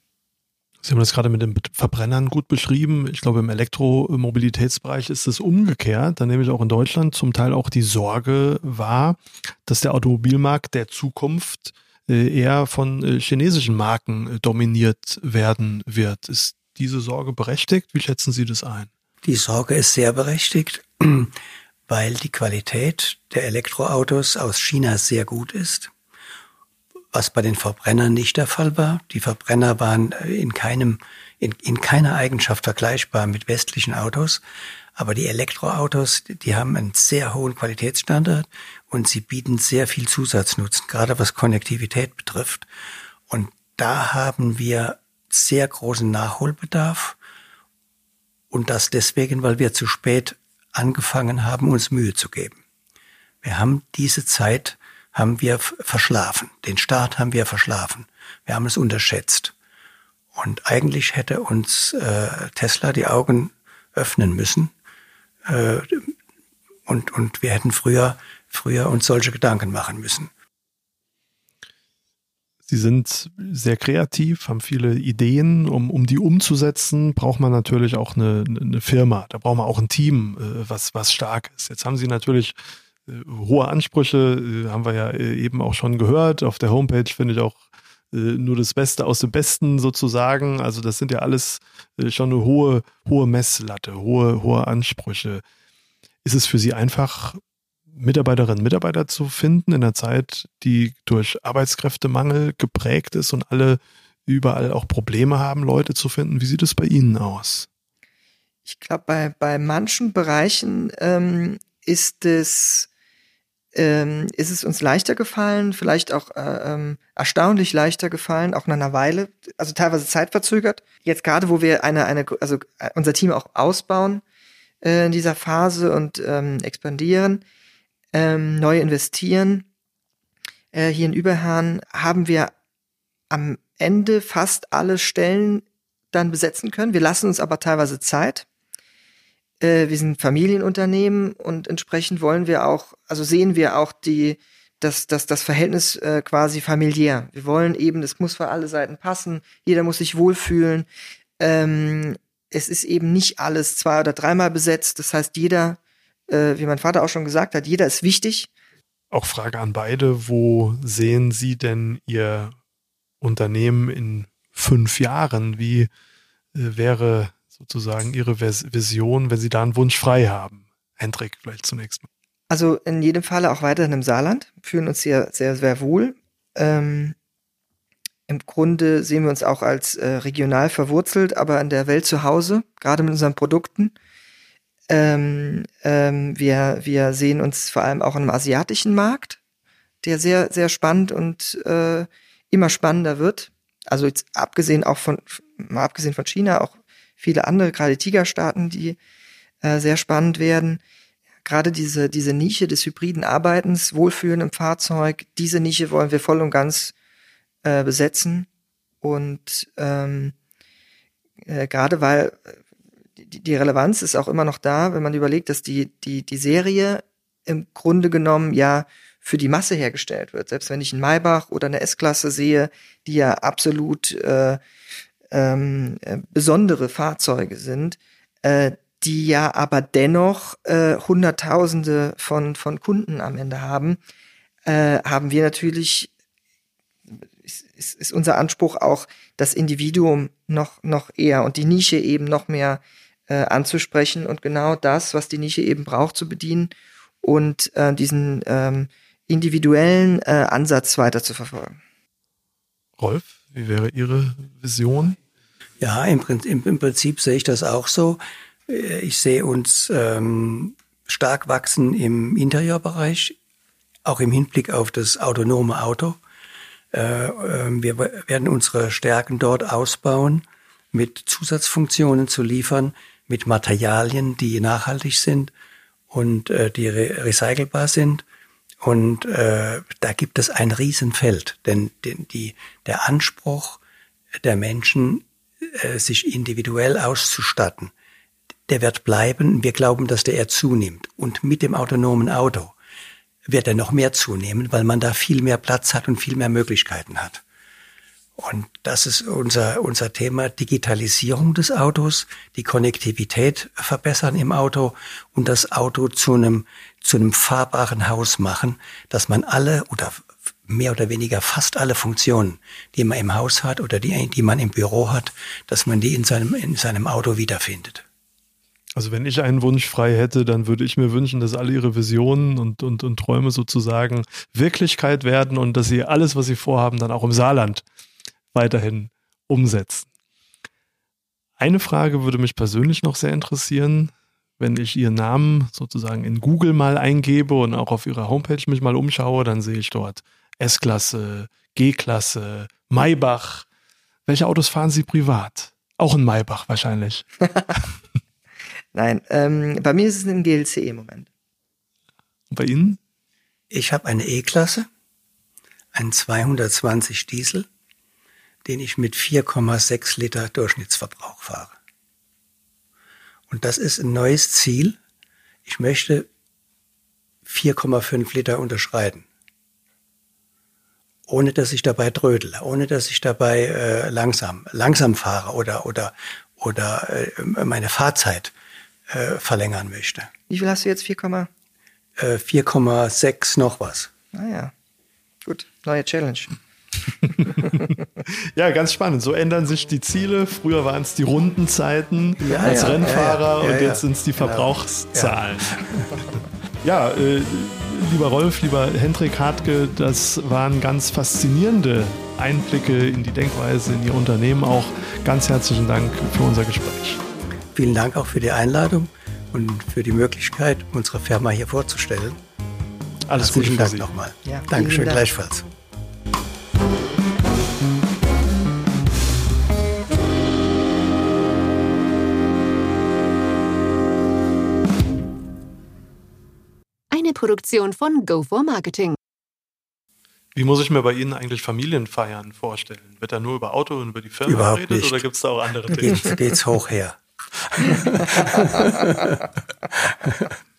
Sie 0.82 0.92
haben 0.92 0.98
das 0.98 1.12
gerade 1.12 1.28
mit 1.28 1.42
den 1.42 1.54
Verbrennern 1.72 2.28
gut 2.28 2.48
beschrieben. 2.48 3.06
Ich 3.12 3.20
glaube, 3.20 3.40
im 3.40 3.50
Elektromobilitätsbereich 3.50 5.10
ist 5.10 5.26
es 5.26 5.38
umgekehrt. 5.38 6.20
Da 6.20 6.26
nehme 6.26 6.42
ich 6.42 6.48
auch 6.48 6.62
in 6.62 6.70
Deutschland 6.70 7.14
zum 7.14 7.34
Teil 7.34 7.52
auch 7.52 7.68
die 7.68 7.82
Sorge 7.82 8.58
wahr, 8.62 9.16
dass 9.66 9.80
der 9.80 9.94
Automobilmarkt 9.94 10.74
der 10.74 10.88
Zukunft 10.88 11.74
äh, 12.08 12.34
eher 12.34 12.66
von 12.66 13.04
äh, 13.04 13.20
chinesischen 13.20 13.74
Marken 13.76 14.36
äh, 14.36 14.40
dominiert 14.40 15.20
werden 15.22 15.82
wird. 15.84 16.30
Ist 16.30 16.56
diese 16.80 17.00
Sorge 17.00 17.32
berechtigt? 17.32 17.90
Wie 17.92 18.00
schätzen 18.00 18.32
Sie 18.32 18.44
das 18.44 18.64
ein? 18.64 18.86
Die 19.26 19.36
Sorge 19.36 19.74
ist 19.74 19.94
sehr 19.94 20.12
berechtigt, 20.12 20.82
weil 21.88 22.14
die 22.14 22.32
Qualität 22.32 23.18
der 23.34 23.44
Elektroautos 23.44 24.36
aus 24.36 24.58
China 24.58 24.98
sehr 24.98 25.24
gut 25.24 25.52
ist 25.52 25.90
was 27.12 27.30
bei 27.30 27.42
den 27.42 27.54
Verbrennern 27.54 28.12
nicht 28.12 28.36
der 28.36 28.46
Fall 28.46 28.76
war. 28.76 29.00
Die 29.10 29.20
Verbrenner 29.20 29.80
waren 29.80 30.12
äh, 30.12 30.34
in 30.34 30.54
keinem, 30.54 30.98
in, 31.38 31.54
in 31.62 31.80
keiner 31.80 32.14
Eigenschaft 32.14 32.64
vergleichbar 32.64 33.26
mit 33.26 33.48
westlichen 33.48 33.94
Autos. 33.94 34.40
Aber 34.94 35.14
die 35.14 35.26
Elektroautos, 35.26 36.24
die 36.24 36.54
haben 36.54 36.76
einen 36.76 36.94
sehr 36.94 37.34
hohen 37.34 37.54
Qualitätsstandard 37.54 38.46
und 38.88 39.08
sie 39.08 39.20
bieten 39.20 39.58
sehr 39.58 39.86
viel 39.86 40.06
Zusatznutzen, 40.06 40.86
gerade 40.88 41.18
was 41.18 41.34
Konnektivität 41.34 42.16
betrifft. 42.16 42.66
Und 43.28 43.48
da 43.76 44.12
haben 44.12 44.58
wir 44.58 44.98
sehr 45.32 45.66
großen 45.66 46.10
Nachholbedarf. 46.10 47.16
Und 48.48 48.70
das 48.70 48.90
deswegen, 48.90 49.42
weil 49.42 49.58
wir 49.58 49.72
zu 49.72 49.86
spät 49.86 50.36
angefangen 50.72 51.44
haben, 51.44 51.70
uns 51.70 51.90
Mühe 51.90 52.14
zu 52.14 52.28
geben. 52.28 52.64
Wir 53.42 53.58
haben 53.58 53.82
diese 53.94 54.24
Zeit 54.24 54.76
haben 55.12 55.40
wir 55.40 55.58
verschlafen. 55.58 56.50
Den 56.66 56.78
Start 56.78 57.18
haben 57.18 57.32
wir 57.32 57.46
verschlafen. 57.46 58.06
Wir 58.44 58.54
haben 58.54 58.66
es 58.66 58.76
unterschätzt. 58.76 59.54
Und 60.30 60.66
eigentlich 60.66 61.16
hätte 61.16 61.40
uns 61.40 61.92
äh, 61.94 62.50
Tesla 62.54 62.92
die 62.92 63.06
Augen 63.06 63.50
öffnen 63.94 64.34
müssen. 64.34 64.70
Äh, 65.46 65.80
und, 66.84 67.12
und 67.12 67.42
wir 67.42 67.50
hätten 67.50 67.72
früher, 67.72 68.18
früher 68.48 68.88
uns 68.88 69.06
solche 69.06 69.32
Gedanken 69.32 69.72
machen 69.72 70.00
müssen. 70.00 70.30
Sie 72.70 72.76
sind 72.76 73.32
sehr 73.36 73.76
kreativ, 73.76 74.46
haben 74.46 74.60
viele 74.60 74.94
Ideen. 74.94 75.68
Um, 75.68 75.90
um 75.90 76.06
die 76.06 76.20
umzusetzen, 76.20 77.14
braucht 77.14 77.40
man 77.40 77.50
natürlich 77.50 77.96
auch 77.96 78.14
eine, 78.14 78.44
eine 78.46 78.80
Firma. 78.80 79.26
Da 79.28 79.38
braucht 79.38 79.56
man 79.56 79.66
auch 79.66 79.80
ein 79.80 79.88
Team, 79.88 80.38
äh, 80.38 80.70
was, 80.70 80.94
was 80.94 81.12
stark 81.12 81.50
ist. 81.56 81.68
Jetzt 81.68 81.84
haben 81.84 81.96
Sie 81.96 82.06
natürlich 82.06 82.52
äh, 83.08 83.14
hohe 83.28 83.66
Ansprüche, 83.66 84.18
äh, 84.18 84.68
haben 84.68 84.84
wir 84.84 84.92
ja 84.92 85.12
eben 85.12 85.60
auch 85.60 85.74
schon 85.74 85.98
gehört. 85.98 86.44
Auf 86.44 86.60
der 86.60 86.70
Homepage 86.70 87.12
finde 87.12 87.34
ich 87.34 87.40
auch 87.40 87.56
nur 88.12 88.56
das 88.56 88.74
Beste 88.74 89.04
aus 89.04 89.18
dem 89.18 89.32
Besten 89.32 89.80
sozusagen. 89.80 90.60
Also 90.60 90.80
das 90.80 90.98
sind 90.98 91.10
ja 91.10 91.20
alles 91.20 91.58
schon 92.08 92.32
eine 92.32 92.44
hohe, 92.44 92.82
hohe 93.08 93.26
Messlatte, 93.26 94.00
hohe, 94.00 94.44
hohe 94.44 94.66
Ansprüche. 94.66 95.40
Ist 96.22 96.34
es 96.34 96.46
für 96.46 96.58
Sie 96.58 96.72
einfach, 96.72 97.34
Mitarbeiterinnen 97.94 98.58
und 98.58 98.64
Mitarbeiter 98.64 99.06
zu 99.06 99.28
finden 99.28 99.72
in 99.72 99.82
einer 99.82 99.94
Zeit, 99.94 100.48
die 100.62 100.94
durch 101.04 101.38
Arbeitskräftemangel 101.42 102.54
geprägt 102.56 103.14
ist 103.14 103.32
und 103.32 103.50
alle 103.50 103.78
überall 104.26 104.72
auch 104.72 104.86
Probleme 104.86 105.38
haben, 105.38 105.62
Leute 105.62 105.94
zu 105.94 106.08
finden? 106.08 106.40
Wie 106.40 106.46
sieht 106.46 106.62
es 106.62 106.74
bei 106.74 106.84
Ihnen 106.84 107.16
aus? 107.18 107.68
Ich 108.64 108.78
glaube, 108.78 109.04
bei, 109.06 109.34
bei 109.38 109.58
manchen 109.58 110.12
Bereichen 110.12 110.92
ähm, 110.98 111.58
ist 111.84 112.24
es 112.24 112.90
ähm, 113.74 114.26
ist 114.34 114.50
es 114.50 114.64
uns 114.64 114.80
leichter 114.80 115.14
gefallen, 115.14 115.72
vielleicht 115.72 116.12
auch 116.12 116.34
äh, 116.34 116.72
ähm, 116.74 116.98
erstaunlich 117.14 117.72
leichter 117.72 118.10
gefallen, 118.10 118.54
auch 118.54 118.66
nach 118.66 118.74
einer 118.74 118.92
Weile, 118.92 119.28
also 119.58 119.72
teilweise 119.72 120.06
zeitverzögert. 120.06 120.82
Jetzt 121.02 121.22
gerade, 121.22 121.48
wo 121.48 121.62
wir 121.62 121.84
eine, 121.84 122.04
eine, 122.06 122.26
also 122.40 122.58
äh, 122.78 122.90
unser 122.94 123.12
Team 123.12 123.30
auch 123.30 123.46
ausbauen 123.54 124.22
äh, 124.80 125.06
in 125.06 125.12
dieser 125.12 125.36
Phase 125.36 125.92
und 125.92 126.20
ähm, 126.24 126.58
expandieren, 126.62 127.44
ähm, 128.12 128.56
neu 128.58 128.80
investieren, 128.80 129.64
äh, 130.72 130.88
hier 130.88 131.06
in 131.06 131.12
Überherrn 131.12 131.80
haben 131.92 132.28
wir 132.28 132.52
am 133.28 133.58
Ende 133.78 134.20
fast 134.20 134.72
alle 134.72 134.98
Stellen 134.98 135.62
dann 136.10 136.30
besetzen 136.30 136.70
können. 136.70 136.92
Wir 136.92 137.00
lassen 137.00 137.28
uns 137.28 137.40
aber 137.40 137.60
teilweise 137.60 138.00
Zeit 138.00 138.46
äh, 139.60 139.88
wir 139.88 139.98
sind 139.98 140.20
Familienunternehmen 140.20 141.32
und 141.32 141.68
entsprechend 141.68 142.20
wollen 142.20 142.46
wir 142.46 142.66
auch, 142.66 142.94
also 143.06 143.22
sehen 143.22 143.54
wir 143.56 143.76
auch 143.76 143.92
die, 143.92 144.38
das, 144.80 145.06
das, 145.06 145.26
das 145.26 145.42
Verhältnis 145.42 145.96
äh, 145.96 146.22
quasi 146.24 146.60
familiär. 146.60 147.28
Wir 147.32 147.44
wollen 147.44 147.74
eben, 147.74 148.02
es 148.02 148.18
muss 148.18 148.36
für 148.36 148.48
alle 148.48 148.68
Seiten 148.68 148.96
passen, 148.96 149.42
jeder 149.66 149.82
muss 149.82 149.98
sich 149.98 150.16
wohlfühlen. 150.16 150.86
Ähm, 151.38 152.16
es 152.48 152.68
ist 152.68 152.84
eben 152.84 153.12
nicht 153.12 153.38
alles 153.38 153.76
zwei- 153.76 154.00
oder 154.00 154.12
dreimal 154.12 154.50
besetzt. 154.50 154.98
Das 154.98 155.14
heißt, 155.14 155.36
jeder, 155.36 155.78
äh, 156.30 156.58
wie 156.58 156.66
mein 156.66 156.78
Vater 156.78 157.02
auch 157.02 157.08
schon 157.08 157.24
gesagt 157.24 157.54
hat, 157.54 157.66
jeder 157.66 157.86
ist 157.86 158.02
wichtig. 158.02 158.48
Auch 159.10 159.26
Frage 159.26 159.58
an 159.58 159.72
beide, 159.72 160.28
wo 160.28 160.74
sehen 160.82 161.32
Sie 161.32 161.56
denn 161.56 162.00
Ihr 162.06 162.50
Unternehmen 163.18 163.90
in 163.90 164.26
fünf 164.50 165.00
Jahren? 165.00 165.58
Wie 165.58 165.82
äh, 165.82 165.88
wäre 166.54 167.30
sozusagen 167.48 168.14
Ihre 168.14 168.40
Vision, 168.40 169.30
wenn 169.30 169.38
Sie 169.38 169.48
da 169.48 169.62
einen 169.62 169.76
Wunsch 169.76 169.98
frei 169.98 170.28
haben? 170.28 170.66
Hendrik, 170.94 171.38
vielleicht 171.42 171.66
zunächst 171.66 172.02
mal. 172.02 172.10
Also 172.48 172.76
in 172.78 173.00
jedem 173.00 173.22
Falle 173.22 173.50
auch 173.52 173.62
weiterhin 173.62 173.92
im 173.92 174.02
Saarland, 174.02 174.52
fühlen 174.60 174.88
uns 174.88 175.02
hier 175.02 175.28
sehr, 175.32 175.54
sehr 175.56 175.80
wohl. 175.80 176.16
Ähm, 176.56 177.14
Im 178.26 178.40
Grunde 178.40 179.04
sehen 179.04 179.22
wir 179.22 179.30
uns 179.30 179.42
auch 179.42 179.62
als 179.62 179.94
äh, 179.94 180.16
regional 180.16 180.68
verwurzelt, 180.68 181.36
aber 181.36 181.60
in 181.60 181.70
der 181.70 181.86
Welt 181.86 182.06
zu 182.06 182.22
Hause, 182.22 182.64
gerade 182.80 183.02
mit 183.02 183.12
unseren 183.12 183.34
Produkten. 183.34 183.92
Ähm, 184.90 185.62
ähm, 185.84 186.36
wir, 186.36 186.80
wir 186.82 187.12
sehen 187.12 187.40
uns 187.40 187.70
vor 187.70 187.84
allem 187.84 188.02
auch 188.02 188.16
im 188.16 188.28
asiatischen 188.28 188.92
Markt, 188.92 189.40
der 190.04 190.18
sehr, 190.18 190.52
sehr 190.52 190.68
spannend 190.68 191.12
und 191.12 191.64
äh, 191.64 192.06
immer 192.50 192.68
spannender 192.68 193.20
wird. 193.20 193.52
Also 193.86 194.06
jetzt 194.06 194.26
abgesehen 194.34 194.82
auch 194.82 194.98
von, 194.98 195.18
mal 195.56 195.84
abgesehen 195.84 196.12
von 196.12 196.26
China, 196.26 196.60
auch 196.60 196.76
viele 197.14 197.46
andere, 197.46 197.70
gerade 197.70 197.96
Tigerstaaten, 197.98 198.68
die 198.68 198.96
äh, 199.60 199.78
sehr 199.78 199.96
spannend 199.96 200.40
werden. 200.40 200.80
Gerade 201.44 201.70
diese, 201.70 202.10
diese 202.10 202.32
Nische 202.32 202.66
des 202.66 202.84
hybriden 202.84 203.22
Arbeitens, 203.22 203.94
Wohlfühlen 203.94 204.40
im 204.40 204.50
Fahrzeug, 204.50 205.24
diese 205.38 205.60
Nische 205.60 205.92
wollen 205.92 206.10
wir 206.10 206.18
voll 206.18 206.40
und 206.40 206.50
ganz 206.50 206.94
äh, 207.62 207.84
besetzen. 207.84 208.48
Und 208.98 209.70
ähm, 209.76 210.32
äh, 211.46 211.68
gerade 211.68 212.00
weil 212.00 212.32
die, 213.38 213.54
Relevanz 213.54 214.02
ist 214.02 214.16
auch 214.16 214.28
immer 214.28 214.44
noch 214.44 214.58
da, 214.58 214.92
wenn 214.92 215.02
man 215.02 215.14
überlegt, 215.14 215.48
dass 215.48 215.62
die, 215.62 215.90
die, 216.04 216.24
die 216.24 216.36
Serie 216.36 217.04
im 217.44 217.66
Grunde 217.74 218.10
genommen 218.10 218.52
ja 218.52 218.86
für 219.20 219.38
die 219.38 219.48
Masse 219.48 219.74
hergestellt 219.74 220.32
wird. 220.32 220.48
Selbst 220.48 220.70
wenn 220.70 220.80
ich 220.80 220.92
einen 220.92 221.00
Maybach 221.00 221.50
oder 221.50 221.66
eine 221.66 221.80
S-Klasse 221.80 222.30
sehe, 222.30 222.70
die 223.06 223.14
ja 223.14 223.34
absolut 223.34 224.12
äh, 224.12 224.58
ähm, 225.30 225.98
äh, 226.00 226.18
besondere 226.30 226.88
Fahrzeuge 226.88 227.56
sind, 227.56 227.98
äh, 228.42 228.72
die 229.02 229.26
ja 229.26 229.54
aber 229.54 229.80
dennoch 229.80 230.56
äh, 230.64 230.96
Hunderttausende 230.96 232.14
von, 232.16 232.54
von 232.54 232.80
Kunden 232.80 233.20
am 233.20 233.38
Ende 233.38 233.60
haben, 233.60 233.98
äh, 234.64 234.98
haben 235.04 235.30
wir 235.30 235.42
natürlich, 235.42 236.10
ist, 237.42 237.62
ist, 237.76 237.94
ist 237.94 238.12
unser 238.12 238.36
Anspruch 238.36 238.76
auch, 238.76 239.06
das 239.36 239.54
Individuum 239.54 240.30
noch, 240.46 240.82
noch 240.82 241.10
eher 241.16 241.44
und 241.44 241.56
die 241.56 241.64
Nische 241.64 241.96
eben 241.96 242.24
noch 242.24 242.48
mehr 242.48 242.80
äh, 243.30 243.44
anzusprechen 243.44 244.26
und 244.26 244.42
genau 244.42 244.76
das, 244.76 245.14
was 245.14 245.28
die 245.28 245.38
Nische 245.38 245.62
eben 245.62 245.84
braucht, 245.84 246.16
zu 246.16 246.28
bedienen 246.28 246.68
und 247.20 247.74
äh, 247.76 247.94
diesen 247.94 248.42
ähm, 248.46 248.88
individuellen 249.28 250.20
äh, 250.22 250.46
Ansatz 250.50 250.98
weiter 250.98 251.22
zu 251.22 251.32
verfolgen. 251.32 251.80
Rolf, 253.00 253.22
wie 253.54 253.68
wäre 253.68 253.88
Ihre 253.90 254.34
Vision? 254.60 255.16
Ja, 255.78 256.04
im 256.04 256.18
Prinzip, 256.18 256.66
im 256.66 256.78
Prinzip 256.78 257.20
sehe 257.20 257.36
ich 257.36 257.44
das 257.44 257.62
auch 257.62 257.86
so. 257.86 258.18
Äh, 258.68 259.00
ich 259.00 259.18
sehe 259.18 259.46
uns 259.46 259.90
ähm, 259.94 260.74
stark 261.06 261.46
wachsen 261.46 261.94
im 261.94 262.36
Interieurbereich, 262.36 263.36
auch 264.02 264.20
im 264.20 264.32
Hinblick 264.32 264.70
auf 264.70 264.90
das 264.90 265.18
autonome 265.18 265.82
Auto. 265.82 266.16
Äh, 266.92 267.26
äh, 267.26 267.82
wir 267.82 267.98
werden 268.26 268.48
unsere 268.48 268.90
Stärken 268.90 269.38
dort 269.38 269.72
ausbauen, 269.72 270.42
mit 270.90 271.18
Zusatzfunktionen 271.18 272.26
zu 272.26 272.42
liefern, 272.42 272.92
mit 273.30 273.46
Materialien, 273.46 274.36
die 274.36 274.60
nachhaltig 274.60 275.14
sind 275.14 275.52
und 276.08 276.50
äh, 276.50 276.70
die 276.70 276.88
re 276.88 277.24
recycelbar 277.24 277.88
sind. 277.88 278.24
Und 278.80 279.24
äh, 279.24 279.82
da 280.00 280.12
gibt 280.12 280.38
es 280.38 280.50
ein 280.50 280.72
Riesenfeld, 280.72 281.58
denn, 281.66 281.90
denn 282.04 282.26
die, 282.32 282.54
der 282.86 283.08
Anspruch 283.08 283.78
der 284.42 284.56
Menschen, 284.56 285.24
äh, 285.82 285.98
sich 285.98 286.34
individuell 286.34 286.98
auszustatten, 286.98 287.92
der 288.68 288.80
wird 288.80 289.04
bleiben. 289.04 289.62
Wir 289.62 289.72
glauben, 289.72 290.06
dass 290.06 290.24
der 290.24 290.34
eher 290.34 290.48
zunimmt. 290.48 291.08
Und 291.16 291.44
mit 291.44 291.62
dem 291.62 291.74
autonomen 291.74 292.28
Auto 292.28 292.72
wird 293.46 293.68
er 293.68 293.74
noch 293.74 293.92
mehr 293.92 294.12
zunehmen, 294.12 294.72
weil 294.72 294.84
man 294.84 295.00
da 295.00 295.12
viel 295.12 295.42
mehr 295.42 295.58
Platz 295.58 295.94
hat 295.94 296.08
und 296.08 296.16
viel 296.16 296.36
mehr 296.36 296.48
Möglichkeiten 296.48 297.18
hat. 297.18 297.42
Und 298.40 298.66
das 298.82 299.04
ist 299.04 299.22
unser, 299.22 299.82
unser 299.82 300.12
Thema, 300.14 300.48
Digitalisierung 300.48 301.52
des 301.52 301.70
Autos, 301.70 302.26
die 302.56 302.62
Konnektivität 302.62 303.70
verbessern 303.74 304.34
im 304.34 304.52
Auto 304.52 304.94
und 305.34 305.46
das 305.48 305.72
Auto 305.72 306.08
zu 306.08 306.34
einem, 306.34 306.66
zu 307.02 307.18
einem 307.18 307.34
fahrbaren 307.34 308.08
Haus 308.08 308.38
machen, 308.38 308.76
dass 309.10 309.28
man 309.28 309.44
alle 309.44 309.84
oder 309.90 310.10
mehr 310.66 310.92
oder 310.92 311.10
weniger 311.10 311.42
fast 311.42 311.76
alle 311.76 311.94
Funktionen, 311.94 312.58
die 312.94 313.04
man 313.04 313.18
im 313.18 313.34
Haus 313.34 313.62
hat 313.62 313.80
oder 313.80 314.00
die, 314.00 314.30
die 314.30 314.42
man 314.42 314.58
im 314.58 314.70
Büro 314.70 315.10
hat, 315.10 315.32
dass 315.66 315.84
man 315.84 316.00
die 316.00 316.14
in 316.14 316.24
seinem, 316.24 316.54
in 316.54 316.76
seinem 316.76 317.06
Auto 317.06 317.36
wiederfindet. 317.36 318.04
Also 318.94 319.12
wenn 319.12 319.26
ich 319.26 319.42
einen 319.42 319.62
Wunsch 319.62 319.86
frei 319.86 320.16
hätte, 320.16 320.44
dann 320.44 320.66
würde 320.66 320.84
ich 320.84 320.96
mir 320.96 321.12
wünschen, 321.12 321.40
dass 321.40 321.54
alle 321.54 321.72
ihre 321.72 321.94
Visionen 321.94 322.58
und, 322.58 322.82
und, 322.82 323.04
und 323.04 323.18
Träume 323.18 323.50
sozusagen 323.50 324.24
Wirklichkeit 324.54 325.24
werden 325.24 325.58
und 325.58 325.76
dass 325.76 325.88
sie 325.88 326.04
alles, 326.04 326.36
was 326.36 326.46
sie 326.46 326.56
vorhaben, 326.56 326.98
dann 326.98 327.10
auch 327.10 327.22
im 327.22 327.32
Saarland 327.32 327.84
weiterhin 328.52 329.10
umsetzen. 329.46 330.08
Eine 331.54 331.78
Frage 331.78 332.24
würde 332.24 332.38
mich 332.38 332.56
persönlich 332.56 333.02
noch 333.02 333.16
sehr 333.16 333.32
interessieren, 333.32 334.12
wenn 334.58 334.76
ich 334.76 334.96
Ihren 334.96 335.14
Namen 335.14 335.68
sozusagen 335.72 336.24
in 336.24 336.40
Google 336.40 336.72
mal 336.72 336.98
eingebe 336.98 337.54
und 337.54 337.74
auch 337.74 337.90
auf 337.90 338.06
Ihrer 338.06 338.28
Homepage 338.28 338.62
mich 338.66 338.80
mal 338.80 338.96
umschaue, 338.96 339.44
dann 339.44 339.62
sehe 339.62 339.78
ich 339.78 339.90
dort 339.90 340.20
S-Klasse, 340.58 341.48
G-Klasse, 341.74 342.68
Maybach. 342.88 343.64
Welche 344.26 344.46
Autos 344.46 344.68
fahren 344.68 344.90
Sie 344.90 345.02
privat? 345.02 345.72
Auch 345.96 346.14
ein 346.14 346.24
Maybach 346.24 346.68
wahrscheinlich. 346.68 347.24
Nein, 348.92 349.22
ähm, 349.30 349.80
bei 349.82 349.92
mir 349.92 350.06
ist 350.06 350.16
es 350.16 350.26
ein 350.26 350.42
GLC 350.42 350.78
im 350.78 350.96
Moment. 350.96 351.30
Und 352.50 352.56
bei 352.56 352.64
Ihnen? 352.64 352.98
Ich 353.68 353.92
habe 353.92 354.06
eine 354.06 354.26
E-Klasse, 354.26 354.86
einen 355.92 356.12
220 356.12 357.26
Diesel, 357.26 357.66
den 358.66 358.80
ich 358.80 358.98
mit 358.98 359.14
4,6 359.14 360.20
Liter 360.20 360.48
Durchschnittsverbrauch 360.48 361.42
fahre. 361.42 361.70
Und 363.50 363.64
das 363.64 363.78
ist 363.78 363.98
ein 363.98 364.12
neues 364.12 364.52
Ziel. 364.52 364.96
Ich 365.64 365.80
möchte 365.80 366.26
4,5 367.46 368.34
Liter 368.34 368.58
unterschreiten. 368.58 369.24
Ohne 371.26 371.52
dass 371.52 371.72
ich 371.72 371.82
dabei 371.82 372.10
trödele, 372.10 372.60
ohne 372.62 372.86
dass 372.86 373.10
ich 373.10 373.20
dabei 373.20 373.66
äh, 373.66 374.08
langsam, 374.08 374.66
langsam 374.72 375.14
fahre 375.14 375.52
oder, 375.52 375.86
oder, 375.86 376.12
oder 376.56 377.08
äh, 377.08 377.42
meine 377.42 377.88
Fahrzeit 377.88 378.52
äh, 379.08 379.38
verlängern 379.38 379.90
möchte. 379.90 380.22
Wie 380.48 380.58
viel 380.58 380.68
hast 380.68 380.84
du 380.84 380.88
jetzt? 380.88 381.04
4, 381.04 381.16
äh, 382.16 382.36
4,6 382.36 383.58
noch 383.58 383.78
was. 383.80 384.10
Naja, 384.32 384.72
ah, 384.72 384.72
gut, 385.44 385.66
neue 385.84 386.04
Challenge. 386.04 386.38
ja, 388.54 388.70
ganz 388.70 388.92
spannend. 388.92 389.22
So 389.22 389.32
ändern 389.32 389.66
sich 389.66 389.86
die 389.86 390.00
Ziele. 390.00 390.46
Früher 390.46 390.84
waren 390.84 391.02
es 391.02 391.14
die 391.14 391.22
Rundenzeiten 391.22 392.36
ja, 392.48 392.58
als 392.58 392.82
ja, 392.82 392.88
Rennfahrer 392.88 393.64
ja, 393.64 393.70
und 393.70 393.80
jetzt 393.80 394.00
sind 394.00 394.12
es 394.12 394.24
die 394.24 394.32
genau. 394.32 394.46
Verbrauchszahlen. 394.46 395.56
Ja, 396.82 397.10
äh, 397.10 397.42
lieber 398.10 398.28
Rolf, 398.28 398.62
lieber 398.62 398.88
Hendrik 398.90 399.38
Hartke, 399.38 399.86
das 399.96 400.40
waren 400.48 400.80
ganz 400.80 401.10
faszinierende 401.10 402.04
Einblicke 402.38 403.06
in 403.06 403.22
die 403.22 403.30
Denkweise, 403.30 403.92
in 403.92 404.02
Ihr 404.04 404.14
Unternehmen 404.14 404.64
auch. 404.64 404.84
Ganz 405.24 405.50
herzlichen 405.50 405.86
Dank 405.86 406.10
für 406.32 406.42
unser 406.42 406.64
Gespräch. 406.64 407.18
Vielen 407.74 407.94
Dank 407.94 408.16
auch 408.16 408.26
für 408.26 408.40
die 408.40 408.50
Einladung 408.50 409.08
und 409.52 409.70
für 409.92 410.02
die 410.02 410.12
Möglichkeit, 410.12 410.78
unsere 410.92 411.20
Firma 411.20 411.50
hier 411.50 411.66
vorzustellen. 411.66 412.32
Alles 413.28 413.52
Gute 413.52 413.76
Dank 413.76 413.96
nochmal. 413.98 414.32
Ja, 414.44 414.60
Dankeschön 414.68 415.04
Dank. 415.04 415.16
gleichfalls. 415.16 415.64
Produktion 427.40 427.94
von 427.94 428.26
Go 428.26 428.42
for 428.42 428.62
Marketing. 428.62 429.14
Wie 430.54 430.64
muss 430.64 430.82
ich 430.82 430.90
mir 430.90 431.00
bei 431.02 431.12
Ihnen 431.12 431.32
eigentlich 431.32 431.62
Familienfeiern 431.62 432.52
vorstellen? 432.52 433.16
Wird 433.18 433.32
da 433.32 433.40
nur 433.40 433.56
über 433.56 433.72
Auto 433.72 433.98
und 433.98 434.10
über 434.10 434.20
die 434.20 434.28
Firma 434.28 434.52
Überhaupt 434.52 434.76
geredet 434.76 434.98
nicht. 434.98 435.10
oder 435.10 435.22
gibt 435.22 435.36
es 435.36 435.40
da 435.40 435.48
auch 435.48 435.62
andere 435.62 435.86
Dinge? 435.86 436.12
Geht's, 436.12 436.36
geht's 436.36 436.66
hoch 436.66 436.90
her. 436.90 437.16